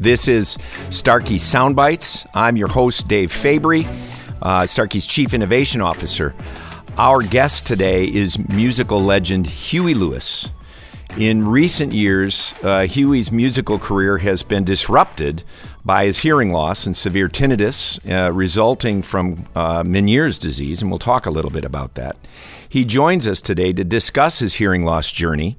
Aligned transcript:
This 0.00 0.28
is 0.28 0.56
Starkey 0.88 1.36
Soundbites. 1.36 2.26
I'm 2.32 2.56
your 2.56 2.68
host, 2.68 3.06
Dave 3.06 3.30
Fabry, 3.30 3.86
uh, 4.40 4.66
Starkey's 4.66 5.04
Chief 5.04 5.34
Innovation 5.34 5.82
Officer. 5.82 6.34
Our 6.96 7.20
guest 7.20 7.66
today 7.66 8.06
is 8.06 8.38
musical 8.48 9.02
legend 9.02 9.46
Huey 9.46 9.92
Lewis. 9.92 10.48
In 11.18 11.46
recent 11.46 11.92
years, 11.92 12.54
uh, 12.62 12.86
Huey's 12.86 13.30
musical 13.30 13.78
career 13.78 14.16
has 14.16 14.42
been 14.42 14.64
disrupted 14.64 15.44
by 15.84 16.06
his 16.06 16.20
hearing 16.20 16.50
loss 16.50 16.86
and 16.86 16.96
severe 16.96 17.28
tinnitus 17.28 18.00
uh, 18.10 18.32
resulting 18.32 19.02
from 19.02 19.44
uh, 19.54 19.82
Meniere's 19.82 20.38
disease, 20.38 20.80
and 20.80 20.90
we'll 20.90 20.98
talk 20.98 21.26
a 21.26 21.30
little 21.30 21.50
bit 21.50 21.66
about 21.66 21.96
that. 21.96 22.16
He 22.66 22.86
joins 22.86 23.28
us 23.28 23.42
today 23.42 23.74
to 23.74 23.84
discuss 23.84 24.38
his 24.38 24.54
hearing 24.54 24.86
loss 24.86 25.10
journey 25.12 25.58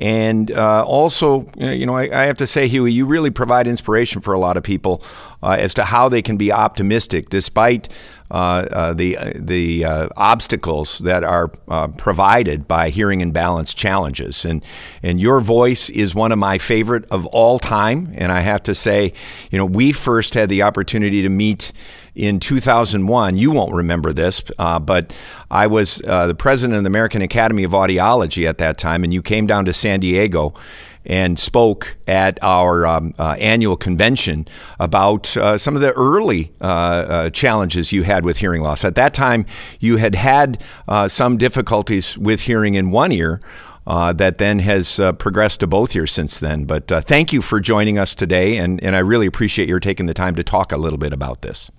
and 0.00 0.50
uh, 0.50 0.82
also, 0.82 1.46
you 1.58 1.84
know, 1.84 1.94
I, 1.94 2.22
I, 2.22 2.24
have 2.24 2.38
to 2.38 2.46
say, 2.46 2.66
Huey, 2.68 2.90
you 2.90 3.04
really 3.04 3.28
provide 3.28 3.66
inspiration 3.66 4.22
for 4.22 4.32
a 4.32 4.40
lot 4.40 4.56
of 4.56 4.62
people 4.62 5.02
uh, 5.42 5.50
as 5.50 5.74
to 5.74 5.84
how 5.84 6.08
they 6.08 6.22
can 6.22 6.38
be 6.38 6.50
optimistic 6.50 7.28
despite 7.28 7.90
uh, 8.30 8.66
uh 8.70 8.92
the 8.94 9.18
the 9.34 9.84
uh, 9.84 10.08
obstacles 10.16 10.98
that 11.00 11.22
are 11.22 11.50
uh, 11.68 11.88
provided 11.88 12.66
by 12.66 12.88
hearing 12.88 13.20
and 13.20 13.34
balance 13.34 13.74
challenges. 13.74 14.46
And 14.46 14.64
and 15.02 15.20
your 15.20 15.38
voice 15.40 15.90
is 15.90 16.14
one 16.14 16.32
of 16.32 16.38
my 16.38 16.56
favorite 16.56 17.04
of 17.10 17.26
all 17.26 17.58
time. 17.58 18.14
And 18.16 18.32
I 18.32 18.40
have 18.40 18.62
to 18.64 18.74
say, 18.74 19.12
you 19.50 19.58
know, 19.58 19.66
we 19.66 19.92
first 19.92 20.32
had 20.32 20.48
the 20.48 20.62
opportunity 20.62 21.20
to 21.20 21.28
meet 21.28 21.72
in 22.14 22.40
2001. 22.40 23.36
You 23.36 23.50
won't 23.50 23.74
remember 23.74 24.12
this, 24.12 24.42
uh, 24.58 24.78
but 24.78 25.12
I 25.50 25.66
was 25.66 26.02
uh, 26.06 26.26
the 26.26 26.34
president 26.34 26.76
of 26.78 26.84
the 26.84 26.88
American 26.88 27.22
Academy 27.22 27.64
of 27.64 27.72
Audiology 27.72 28.48
at 28.48 28.58
that 28.58 28.78
time, 28.78 29.04
and 29.04 29.12
you 29.12 29.22
came 29.22 29.46
down 29.46 29.64
to 29.66 29.72
San 29.72 30.00
Diego 30.00 30.54
and 31.06 31.38
spoke 31.38 31.96
at 32.06 32.38
our 32.42 32.86
um, 32.86 33.14
uh, 33.18 33.34
annual 33.38 33.76
convention 33.76 34.46
about 34.78 35.34
uh, 35.36 35.56
some 35.56 35.74
of 35.74 35.80
the 35.80 35.92
early 35.92 36.52
uh, 36.60 36.64
uh 36.64 37.30
challenges 37.30 37.90
you 37.90 38.02
had 38.02 38.24
with 38.24 38.38
hearing 38.38 38.62
loss. 38.62 38.84
At 38.84 38.94
that 38.96 39.14
time, 39.14 39.46
you 39.78 39.96
had 39.96 40.14
had 40.14 40.62
uh, 40.88 41.08
some 41.08 41.38
difficulties 41.38 42.18
with 42.18 42.42
hearing 42.42 42.74
in 42.74 42.90
one 42.90 43.12
ear. 43.12 43.40
Uh, 43.86 44.12
that 44.12 44.36
then 44.38 44.58
has 44.60 45.00
progressed 45.18 45.58
to 45.60 45.66
both 45.66 45.96
ears 45.96 46.12
since 46.12 46.38
then. 46.38 46.64
But 46.64 46.86
thank 46.86 47.32
you 47.32 47.40
for 47.42 47.58
joining 47.58 47.98
us 47.98 48.14
today, 48.14 48.58
and, 48.58 48.80
and 48.84 48.94
I 48.94 49.00
really 49.00 49.26
appreciate 49.26 49.68
your 49.68 49.80
taking 49.80 50.04
the 50.06 50.14
time 50.14 50.36
to 50.36 50.44
talk 50.44 50.70
a 50.70 50.76
little 50.76 50.98
bit 50.98 51.14
about 51.14 51.40
this. 51.40 51.70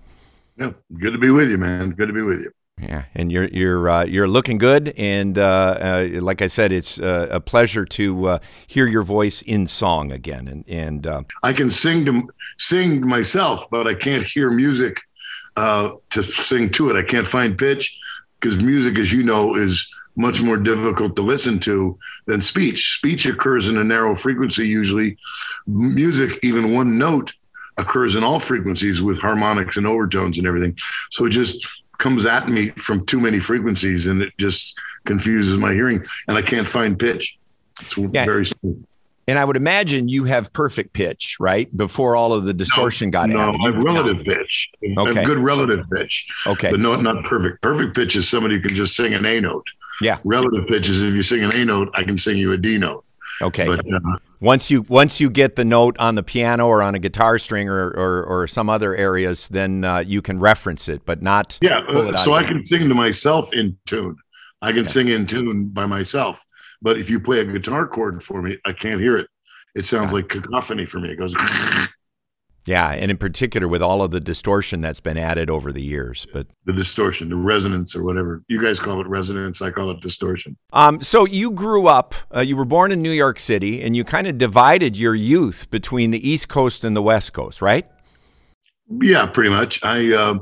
Yeah, 0.58 0.72
good 0.98 1.12
to 1.12 1.18
be 1.18 1.30
with 1.30 1.50
you, 1.50 1.58
man. 1.58 1.92
Good 1.92 2.08
to 2.08 2.14
be 2.14 2.22
with 2.22 2.42
you. 2.42 2.52
Yeah, 2.82 3.06
and 3.14 3.32
you're 3.32 3.46
you're 3.46 3.90
uh, 3.90 4.06
you're 4.06 4.28
looking 4.28 4.58
good, 4.58 4.94
and 4.98 5.38
uh, 5.38 5.42
uh, 5.44 6.22
like 6.22 6.42
I 6.42 6.48
said, 6.48 6.72
it's 6.72 7.00
uh, 7.00 7.28
a 7.30 7.40
pleasure 7.40 7.86
to 7.86 8.28
uh, 8.28 8.40
hear 8.66 8.88
your 8.88 9.04
voice 9.04 9.44
in 9.44 9.68
song 9.68 10.12
again. 10.12 10.48
And 10.48 10.68
and 10.68 11.06
uh, 11.06 11.24
I 11.44 11.54
can 11.54 11.70
sing 11.70 12.06
to 12.06 12.28
sing 12.58 13.06
myself, 13.06 13.70
but 13.70 13.88
I 13.88 13.94
can't 13.94 14.24
hear 14.24 14.50
music 14.50 15.02
to 15.56 16.24
sing 16.24 16.72
to 16.72 16.90
it. 16.90 16.96
I 16.96 17.04
can't 17.04 17.28
find 17.28 17.58
pitch 17.58 17.96
because 18.40 18.58
music, 18.58 18.98
as 18.98 19.14
you 19.14 19.22
know, 19.22 19.56
is 19.56 19.88
much 20.16 20.42
more 20.42 20.58
difficult 20.58 21.16
to 21.16 21.22
listen 21.22 21.60
to 21.60 21.98
than 22.26 22.42
speech. 22.42 22.96
Speech 22.98 23.26
occurs 23.26 23.68
in 23.68 23.78
a 23.78 23.84
narrow 23.84 24.16
frequency 24.16 24.68
usually. 24.68 25.18
Music, 25.68 26.40
even 26.42 26.74
one 26.74 26.98
note, 26.98 27.34
occurs 27.82 28.16
in 28.16 28.24
all 28.24 28.40
frequencies 28.40 29.02
with 29.02 29.20
harmonics 29.20 29.78
and 29.78 29.88
overtones 29.88 30.38
and 30.38 30.48
everything. 30.48 30.78
So 31.12 31.26
it 31.26 31.32
just 31.32 31.68
comes 31.98 32.26
at 32.26 32.50
me 32.50 32.70
from 32.72 33.06
too 33.06 33.20
many 33.20 33.40
frequencies 33.40 34.08
and 34.08 34.22
it 34.22 34.34
just 34.40 34.78
confuses 35.06 35.58
my 35.58 35.74
hearing 35.74 36.04
and 36.28 36.38
I 36.38 36.42
can't 36.42 36.68
find 36.68 36.98
pitch. 36.98 37.38
It's 37.82 37.98
yeah. 37.98 38.26
very 38.26 38.46
smooth. 38.46 38.86
And 39.28 39.38
I 39.38 39.46
would 39.46 39.56
imagine 39.56 40.09
you 40.09 40.26
have 40.26 40.52
perfect 40.52 40.94
pitch, 40.94 41.38
right? 41.40 41.76
Before 41.76 42.16
all 42.16 42.34
of 42.34 42.44
the 42.44 42.54
distortion 42.54 43.09
no, 43.09 43.12
got 43.12 43.30
no, 43.30 43.40
added. 43.40 43.62
I 43.62 43.66
have 43.68 43.84
relative 43.84 44.26
pitch. 44.26 44.70
Okay. 44.84 44.96
I 44.98 45.14
have 45.14 45.26
good 45.26 45.38
relative 45.38 45.86
pitch. 45.90 46.28
Okay. 46.48 46.72
But 46.72 46.80
no, 46.80 47.00
not 47.00 47.24
perfect. 47.26 47.62
Perfect 47.62 47.96
pitch 47.96 48.16
is 48.16 48.28
somebody 48.28 48.56
who 48.56 48.62
can 48.62 48.75
just 48.75 48.96
sing 48.96 49.13
an 49.13 49.25
A 49.25 49.40
note. 49.40 49.66
Yeah. 50.02 50.18
Relative 50.24 50.68
pitch 50.68 50.90
is 50.90 51.02
if 51.02 51.13
you 51.13 51.22
sing 51.22 51.44
an 51.44 51.56
A 51.56 51.63
note, 51.63 51.92
I 51.94 52.03
can 52.03 52.18
sing 52.18 52.38
you 52.38 52.52
a 52.53 52.58
D 52.58 52.78
note. 52.78 53.06
Okay. 53.41 53.68
But, 53.68 53.81
uh, 53.94 54.18
once 54.40 54.72
you 54.72 54.84
once 54.84 55.19
you 55.19 55.29
get 55.29 55.56
the 55.56 55.66
note 55.66 55.97
on 56.00 56.16
the 56.16 56.24
piano 56.24 56.68
or 56.68 56.81
on 56.81 56.96
a 56.96 57.00
guitar 57.00 57.38
string 57.38 57.69
or 57.69 57.90
or, 57.90 58.24
or 58.24 58.47
some 58.47 58.69
other 58.69 58.96
areas, 58.96 59.47
then 59.50 59.84
uh, 59.84 60.00
you 60.00 60.22
can 60.22 60.40
reference 60.40 60.90
it, 60.90 61.06
but 61.06 61.22
not. 61.22 61.59
Yeah. 61.62 61.80
Uh, 61.80 62.16
so 62.18 62.34
I 62.34 62.44
can 62.44 62.66
sing 62.66 62.90
to 62.90 62.96
myself 62.96 63.53
in 63.53 63.78
tune. 63.85 64.16
I 64.62 64.72
can 64.72 64.85
sing 64.85 65.07
in 65.07 65.28
tune 65.28 65.69
by 65.69 65.85
myself. 65.85 66.46
But 66.81 66.97
if 66.97 67.09
you 67.09 67.19
play 67.19 67.40
a 67.40 67.46
guitar 67.46 67.88
chord 67.88 68.24
for 68.24 68.41
me, 68.41 68.57
I 68.66 68.74
can't 68.74 69.00
hear 69.00 69.18
it. 69.18 69.28
It 69.75 69.85
sounds 69.85 70.12
yeah. 70.12 70.18
like 70.18 70.30
cacophony 70.30 70.85
for 70.85 71.00
me. 71.00 71.12
It 71.12 71.18
goes. 71.18 71.35
Yeah, 72.66 72.92
and 72.92 73.10
in 73.10 73.18
particular 73.18 73.68
with 73.68 73.82
all 73.82 74.04
of 74.04 74.12
the 74.12 74.20
distortion 74.20 74.82
that's 74.82 75.00
been 75.00 75.18
added 75.18 75.50
over 75.50 75.72
the 75.72 75.82
years, 75.82 76.28
but 76.32 76.46
the 76.66 76.74
distortion, 76.74 77.30
the 77.30 77.36
resonance, 77.36 77.96
or 77.96 78.04
whatever 78.04 78.44
you 78.48 78.62
guys 78.62 78.80
call 78.80 79.02
it, 79.02 79.08
resonance. 79.08 79.62
I 79.64 79.72
call 79.72 79.90
it 79.90 80.00
distortion. 80.00 80.58
Um, 80.72 81.02
so 81.02 81.26
you 81.26 81.52
grew 81.52 81.88
up. 81.88 82.14
Uh, 82.34 82.42
you 82.42 82.56
were 82.56 82.66
born 82.66 82.92
in 82.92 83.02
New 83.02 83.12
York 83.12 83.40
City, 83.40 83.82
and 83.82 83.96
you 83.96 84.04
kind 84.04 84.28
of 84.28 84.38
divided 84.38 84.96
your 84.96 85.16
youth 85.16 85.72
between 85.72 86.12
the 86.12 86.28
East 86.28 86.50
Coast 86.50 86.84
and 86.84 86.96
the 86.96 87.02
West 87.02 87.34
Coast, 87.34 87.64
right? 87.64 87.90
Yeah, 88.88 89.26
pretty 89.26 89.50
much. 89.50 89.84
I 89.84 90.14
uh, 90.14 90.40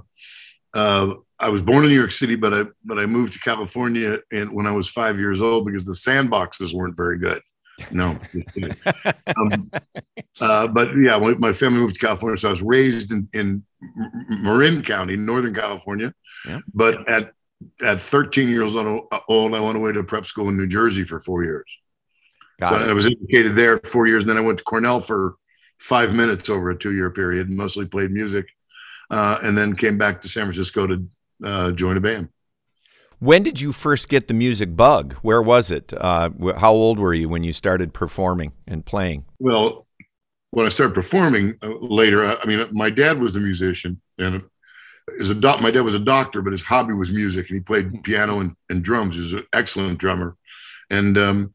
uh, 0.74 1.14
I 1.40 1.50
was 1.50 1.62
born 1.62 1.86
in 1.86 1.90
New 1.90 1.96
York 1.96 2.12
City, 2.12 2.36
but 2.36 2.54
I 2.54 2.66
but 2.84 3.00
I 3.00 3.06
moved 3.06 3.34
to 3.34 3.40
California 3.40 4.18
and 4.32 4.54
when 4.54 4.68
I 4.68 4.72
was 4.72 4.90
five 4.90 5.18
years 5.18 5.40
old 5.40 5.66
because 5.66 5.86
the 5.86 5.94
sandboxes 5.94 6.74
weren't 6.74 6.98
very 6.98 7.18
good. 7.18 7.42
No, 7.92 8.18
um, 9.38 9.72
uh, 10.42 10.68
but 10.68 10.90
yeah, 10.98 11.18
my 11.38 11.54
family 11.54 11.80
moved 11.80 11.96
to 11.96 12.02
California, 12.02 12.38
so 12.38 12.50
I 12.50 12.52
was 12.52 12.62
raised 12.62 13.12
in, 13.12 13.28
in 13.34 13.64
Marin 14.30 14.84
County, 14.84 15.16
Northern 15.16 15.54
California. 15.54 16.14
Yeah. 16.48 16.60
But 16.74 17.08
at 17.10 17.32
at 17.84 18.02
13 18.02 18.50
years 18.50 18.76
old, 18.76 19.08
I 19.12 19.60
went 19.60 19.78
away 19.78 19.92
to 19.92 20.04
prep 20.04 20.26
school 20.26 20.50
in 20.50 20.58
New 20.58 20.68
Jersey 20.68 21.04
for 21.04 21.20
four 21.20 21.44
years. 21.44 21.66
Got 22.60 22.70
so 22.70 22.88
it. 22.88 22.90
I 22.90 22.94
was 22.94 23.06
educated 23.06 23.56
there 23.56 23.80
four 23.80 24.08
years, 24.08 24.24
and 24.24 24.30
then 24.30 24.38
I 24.38 24.42
went 24.42 24.58
to 24.60 24.64
Cornell 24.64 25.00
for 25.00 25.36
five 25.78 26.14
minutes 26.14 26.50
over 26.50 26.70
a 26.70 26.78
two-year 26.78 27.10
period. 27.10 27.50
Mostly 27.50 27.86
played 27.86 28.12
music, 28.12 28.48
uh, 29.10 29.40
and 29.42 29.58
then 29.58 29.76
came 29.76 29.98
back 29.98 30.22
to 30.22 30.30
San 30.30 30.46
Francisco 30.46 30.88
to 30.88 31.08
uh, 31.44 31.72
join 31.72 31.98
a 31.98 32.02
band. 32.02 32.30
When 33.20 33.44
did 33.44 33.60
you 33.60 33.74
first 33.74 34.08
get 34.08 34.30
the 34.30 34.34
music 34.34 34.78
bug? 34.78 35.14
Where 35.16 35.42
was 35.42 35.72
it? 35.72 35.92
Uh, 35.94 36.30
how 36.58 36.72
old 36.72 37.00
were 37.00 37.14
you 37.14 37.28
when 37.28 37.44
you 37.44 37.52
started 37.52 37.94
performing 37.94 38.54
and 38.66 38.86
playing? 38.86 39.26
Well, 39.40 39.86
when 40.52 40.66
I 40.66 40.70
started 40.70 40.96
performing 40.96 41.58
uh, 41.62 41.68
later, 41.82 42.26
I, 42.26 42.46
mean, 42.46 42.66
my 42.72 42.90
dad 42.90 43.20
was 43.20 43.36
a 43.36 43.42
musician, 43.42 44.00
and 44.18 44.44
as 45.20 45.30
a 45.30 45.36
doc, 45.36 45.62
my 45.62 45.70
dad 45.70 45.82
was 45.82 45.96
a 45.96 46.00
doctor, 46.00 46.42
but 46.42 46.54
his 46.54 46.64
hobby 46.64 46.94
was 46.94 47.12
music, 47.12 47.50
and 47.50 47.58
he 47.58 47.62
played 47.62 48.04
piano 48.04 48.40
and, 48.40 48.56
and 48.70 48.84
drums. 48.84 49.16
He 49.16 49.22
was 49.22 49.34
an 49.34 49.46
excellent 49.52 50.00
drummer, 50.00 50.38
and 50.90 51.18
um, 51.18 51.54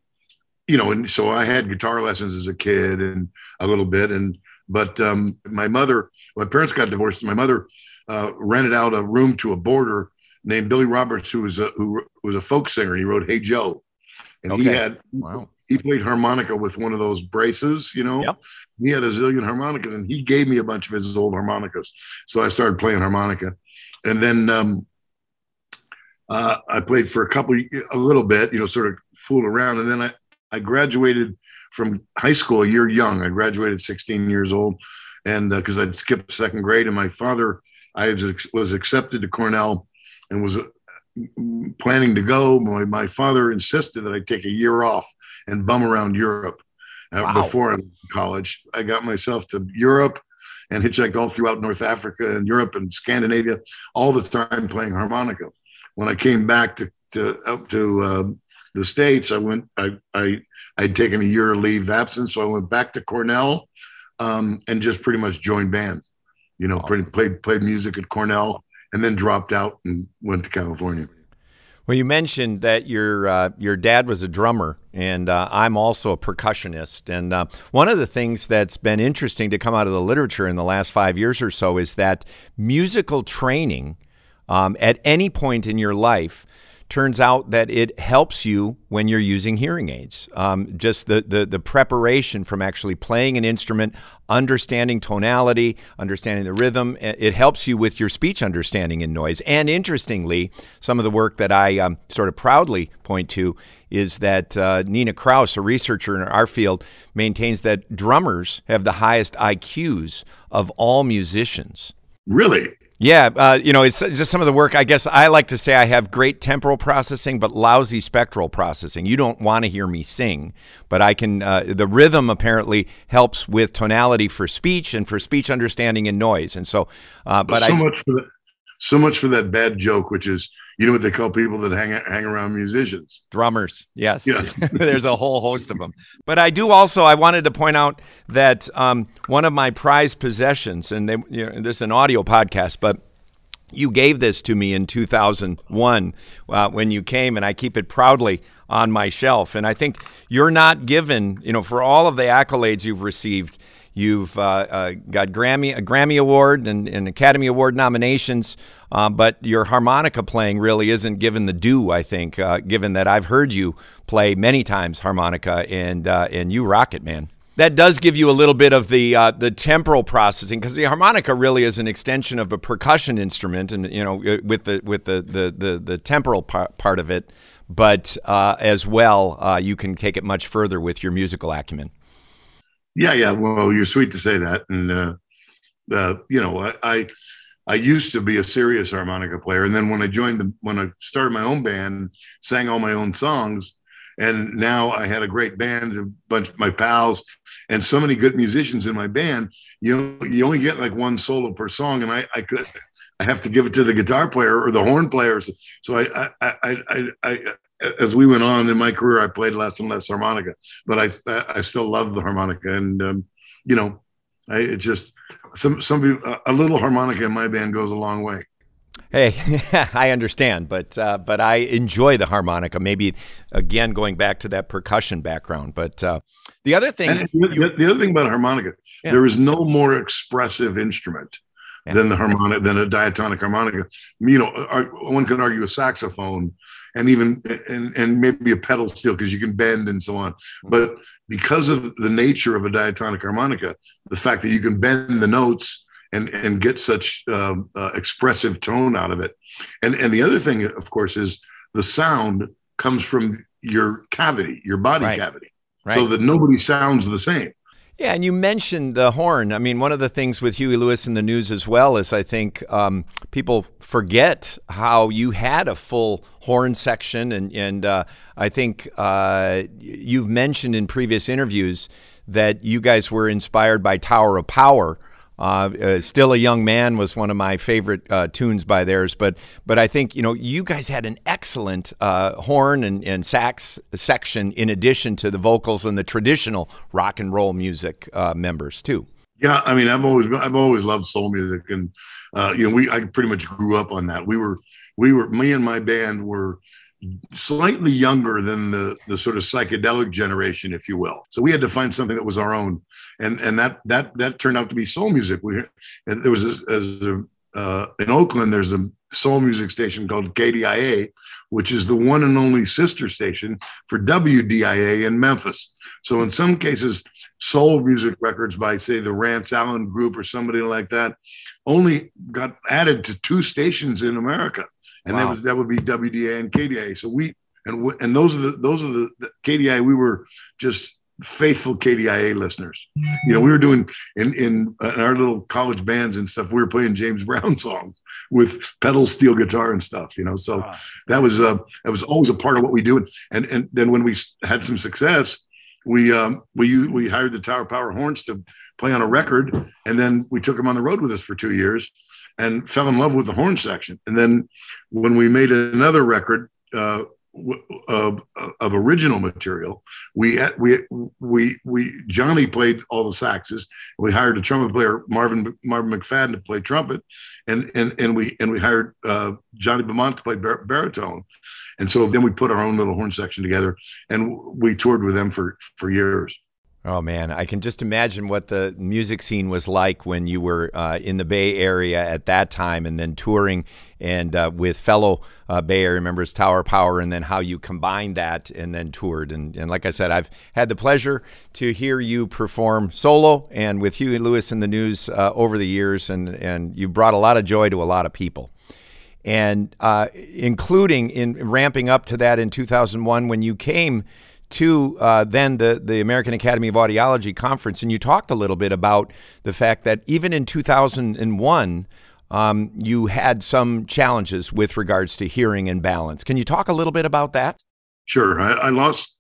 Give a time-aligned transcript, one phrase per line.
[0.69, 4.11] you know, and so I had guitar lessons as a kid and a little bit,
[4.11, 4.37] and
[4.69, 7.25] but um, my mother, my parents got divorced.
[7.25, 7.69] My mother
[8.07, 10.11] uh, rented out a room to a boarder
[10.45, 12.95] named Billy Roberts, who was a who was a folk singer.
[12.97, 13.83] He wrote "Hey Joe,"
[14.43, 14.63] and okay.
[14.63, 15.49] he had wow.
[15.67, 17.95] he played harmonica with one of those braces.
[17.95, 18.39] You know, yep.
[18.81, 21.93] he had a zillion harmonicas, and he gave me a bunch of his old harmonicas.
[22.27, 23.55] So I started playing harmonica,
[24.05, 24.87] and then um,
[26.29, 27.59] uh, I played for a couple,
[27.91, 30.13] a little bit, you know, sort of fooled around, and then I
[30.53, 31.37] I graduated
[31.73, 33.23] from high school a year young.
[33.23, 34.81] I graduated 16 years old,
[35.25, 37.61] and because uh, I'd skipped second grade, and my father.
[37.97, 39.87] I was, was accepted to Cornell
[40.31, 40.63] and was uh,
[41.79, 42.59] planning to go.
[42.59, 45.13] My, my father insisted that I take a year off
[45.47, 46.61] and bum around Europe
[47.13, 47.43] uh, wow.
[47.43, 48.63] before I was in college.
[48.73, 50.19] I got myself to Europe
[50.71, 53.61] and hitchhiked all throughout North Africa and Europe and Scandinavia
[53.95, 55.47] all the time playing harmonica.
[55.95, 58.25] When I came back to, to up to uh,
[58.75, 60.41] the States, I went, I, I,
[60.77, 62.35] I'd taken a year leave absence.
[62.35, 63.69] So I went back to Cornell
[64.19, 66.11] um, and just pretty much joined bands,
[66.59, 67.05] you know, awesome.
[67.11, 68.65] played, played music at Cornell
[68.95, 71.09] and then dropped out and went to California.
[71.87, 76.13] Well, you mentioned that your uh, your dad was a drummer, and uh, I'm also
[76.13, 77.15] a percussionist.
[77.15, 80.49] And uh, one of the things that's been interesting to come out of the literature
[80.49, 82.25] in the last five years or so is that
[82.57, 83.99] musical training
[84.49, 86.47] um, at any point in your life
[86.89, 90.29] turns out that it helps you when you're using hearing aids.
[90.35, 93.95] Um, just the, the, the preparation from actually playing an instrument,
[94.29, 99.41] understanding tonality, understanding the rhythm, it helps you with your speech understanding in noise.
[99.43, 103.57] And interestingly, some of the work that I um, sort of proudly point to
[103.91, 106.85] is that uh, Nina Kraus, a researcher in our field,
[107.15, 111.93] maintains that drummers have the highest IQs of all musicians.
[112.27, 112.75] Really?
[112.99, 114.77] Yeah, uh, you know, it's just some of the work.
[114.77, 119.05] I guess I like to say I have great temporal processing, but lousy spectral processing.
[119.05, 120.53] You don't want to hear me sing,
[120.89, 121.43] but I can.
[121.43, 126.55] Uh, the rhythm apparently helps with tonality for speech and for speech understanding and noise.
[126.55, 126.87] And so,
[127.27, 128.29] uh, but so I, much for that.
[128.79, 131.73] So much for that bad joke, which is you know what they call people that
[131.73, 133.23] hang hang around musicians?
[133.31, 133.87] Drummers.
[133.95, 134.27] Yes.
[134.27, 134.43] Yeah.
[134.73, 135.93] there's a whole host of them
[136.25, 140.19] but i do also i wanted to point out that um, one of my prized
[140.19, 142.99] possessions and they, you know, this is an audio podcast but
[143.73, 146.15] you gave this to me in 2001
[146.49, 149.55] uh, when you came and i keep it proudly on my shelf.
[149.55, 153.59] And i think you're not given you know for all of the accolades you've received
[153.97, 158.57] You've uh, uh, got Grammy a Grammy Award and, and Academy Award nominations,
[158.91, 161.93] uh, but your harmonica playing really isn't given the due.
[161.93, 163.77] I think, uh, given that I've heard you
[164.09, 167.31] play many times harmonica, and uh, and you rock it, man.
[167.55, 170.85] That does give you a little bit of the uh, the temporal processing because the
[170.85, 175.05] harmonica really is an extension of a percussion instrument, and you know with the with
[175.05, 177.31] the the the, the temporal part, part of it,
[177.69, 181.93] but as well you can take it much further with your musical acumen.
[182.95, 183.33] Yeah, yeah.
[183.33, 185.15] Well, you're sweet to say that, and uh,
[185.93, 187.09] uh, you know, I, I,
[187.67, 190.79] I used to be a serious harmonica player, and then when I joined the when
[190.79, 192.11] I started my own band,
[192.41, 193.75] sang all my own songs,
[194.19, 197.25] and now I had a great band, a bunch of my pals,
[197.69, 199.53] and so many good musicians in my band.
[199.81, 202.67] You know, you only get like one solo per song, and I, I could.
[203.21, 205.49] I have to give it to the guitar player or the horn players.
[205.83, 207.39] So I, I, I, I, I
[207.99, 210.55] as we went on in my career, I played less and less harmonica,
[210.87, 211.11] but I
[211.49, 213.25] I still love the harmonica, and um,
[213.65, 214.01] you know,
[214.49, 215.15] I it just
[215.57, 218.45] some some a little harmonica in my band goes a long way.
[219.11, 219.35] Hey,
[219.95, 222.81] I understand, but uh, but I enjoy the harmonica.
[222.81, 223.15] Maybe
[223.53, 226.21] again going back to that percussion background, but uh,
[226.65, 228.73] the other thing, you, the, other thing about harmonica,
[229.03, 229.13] yeah.
[229.13, 231.39] there is no more expressive instrument
[231.87, 231.95] yeah.
[231.95, 233.87] than the harmonica than a diatonic harmonica.
[234.21, 236.55] You know, one could argue a saxophone
[236.95, 240.35] and even and, and maybe a pedal steel because you can bend and so on.
[240.63, 240.97] But
[241.29, 243.77] because of the nature of a diatonic harmonica,
[244.11, 248.61] the fact that you can bend the notes and and get such uh, uh, expressive
[248.61, 249.37] tone out of it,
[249.83, 251.41] and and the other thing, of course, is
[251.73, 252.49] the sound
[252.79, 255.19] comes from your cavity, your body right.
[255.19, 255.53] cavity,
[255.85, 255.95] right.
[255.95, 257.53] so that nobody sounds the same.
[257.99, 259.53] Yeah, and you mentioned the horn.
[259.53, 262.13] I mean, one of the things with Huey Lewis and the News as well is
[262.13, 268.05] I think um, people forget how you had a full horn section, and and uh,
[268.37, 271.89] I think uh, you've mentioned in previous interviews
[272.27, 274.99] that you guys were inspired by Tower of Power.
[275.39, 279.15] Uh, uh, Still a Young Man was one of my favorite uh, tunes by theirs,
[279.15, 279.37] but
[279.67, 283.79] but I think you know you guys had an excellent uh, horn and, and sax
[283.95, 289.07] section in addition to the vocals and the traditional rock and roll music members too.
[289.41, 291.91] Yeah, I mean I've always I've always loved soul music, and
[292.35, 294.27] uh, you know we I pretty much grew up on that.
[294.27, 294.59] We were
[294.97, 296.61] we were me and my band were
[297.33, 301.27] slightly younger than the the sort of psychedelic generation, if you will.
[301.31, 302.83] So we had to find something that was our own,
[303.21, 305.41] and and that that that turned out to be soul music.
[305.43, 305.63] We
[306.07, 307.25] and there was a, a
[307.55, 311.13] uh, in Oakland, there's a soul music station called KDIA,
[311.51, 315.73] which is the one and only sister station for WDIA in Memphis.
[316.03, 317.05] So in some cases,
[317.39, 321.17] soul music records by say the Rance Allen Group or somebody like that
[321.67, 324.65] only got added to two stations in America
[325.05, 325.25] and wow.
[325.25, 326.97] that was that would be WDA and KDA.
[326.97, 327.35] So we
[327.67, 329.85] and and those are the those are the, the KDI.
[329.85, 330.27] We were
[330.59, 332.89] just faithful KDIA listeners.
[332.97, 336.51] You know, we were doing in, in, in our little college bands and stuff.
[336.53, 340.19] We were playing James Brown songs with pedal steel guitar and stuff.
[340.19, 340.77] You know, so wow.
[341.09, 343.07] that was uh, that was always a part of what we do.
[343.31, 345.39] And and then when we had some success,
[345.85, 348.43] we um, we we hired the Tower Power Horns to
[348.79, 351.35] play on a record, and then we took him on the road with us for
[351.35, 351.91] two years
[352.39, 354.01] and fell in love with the horn section.
[354.07, 354.49] And then
[354.91, 357.05] when we made another record, uh,
[357.89, 358.21] of,
[358.61, 359.83] of original material.
[360.15, 360.81] We had, we
[361.21, 363.67] we we Johnny played all the saxes.
[363.99, 367.03] We hired a trumpet player, Marvin Marvin McFadden, to play trumpet,
[367.47, 371.25] and and and we and we hired uh, Johnny Bamont to play bar- baritone.
[371.79, 373.77] And so then we put our own little horn section together,
[374.09, 376.39] and we toured with them for for years.
[376.87, 380.71] Oh man, I can just imagine what the music scene was like when you were
[380.75, 383.65] uh, in the Bay Area at that time, and then touring
[383.99, 388.19] and uh, with fellow uh, Bay Area members, Tower Power, and then how you combined
[388.19, 389.33] that and then toured.
[389.33, 391.23] And, and like I said, I've had the pleasure
[391.55, 395.67] to hear you perform solo and with Huey Lewis and the News uh, over the
[395.67, 398.51] years, and and you brought a lot of joy to a lot of people.
[399.25, 404.05] And uh, including in ramping up to that in 2001 when you came
[404.51, 408.57] to uh, then the, the American Academy of Audiology conference, and you talked a little
[408.57, 411.87] bit about the fact that even in 2001,
[412.31, 416.25] um, you had some challenges with regards to hearing and balance.
[416.25, 417.63] Can you talk a little bit about that?
[418.07, 418.41] Sure.
[418.41, 419.17] I, I lost,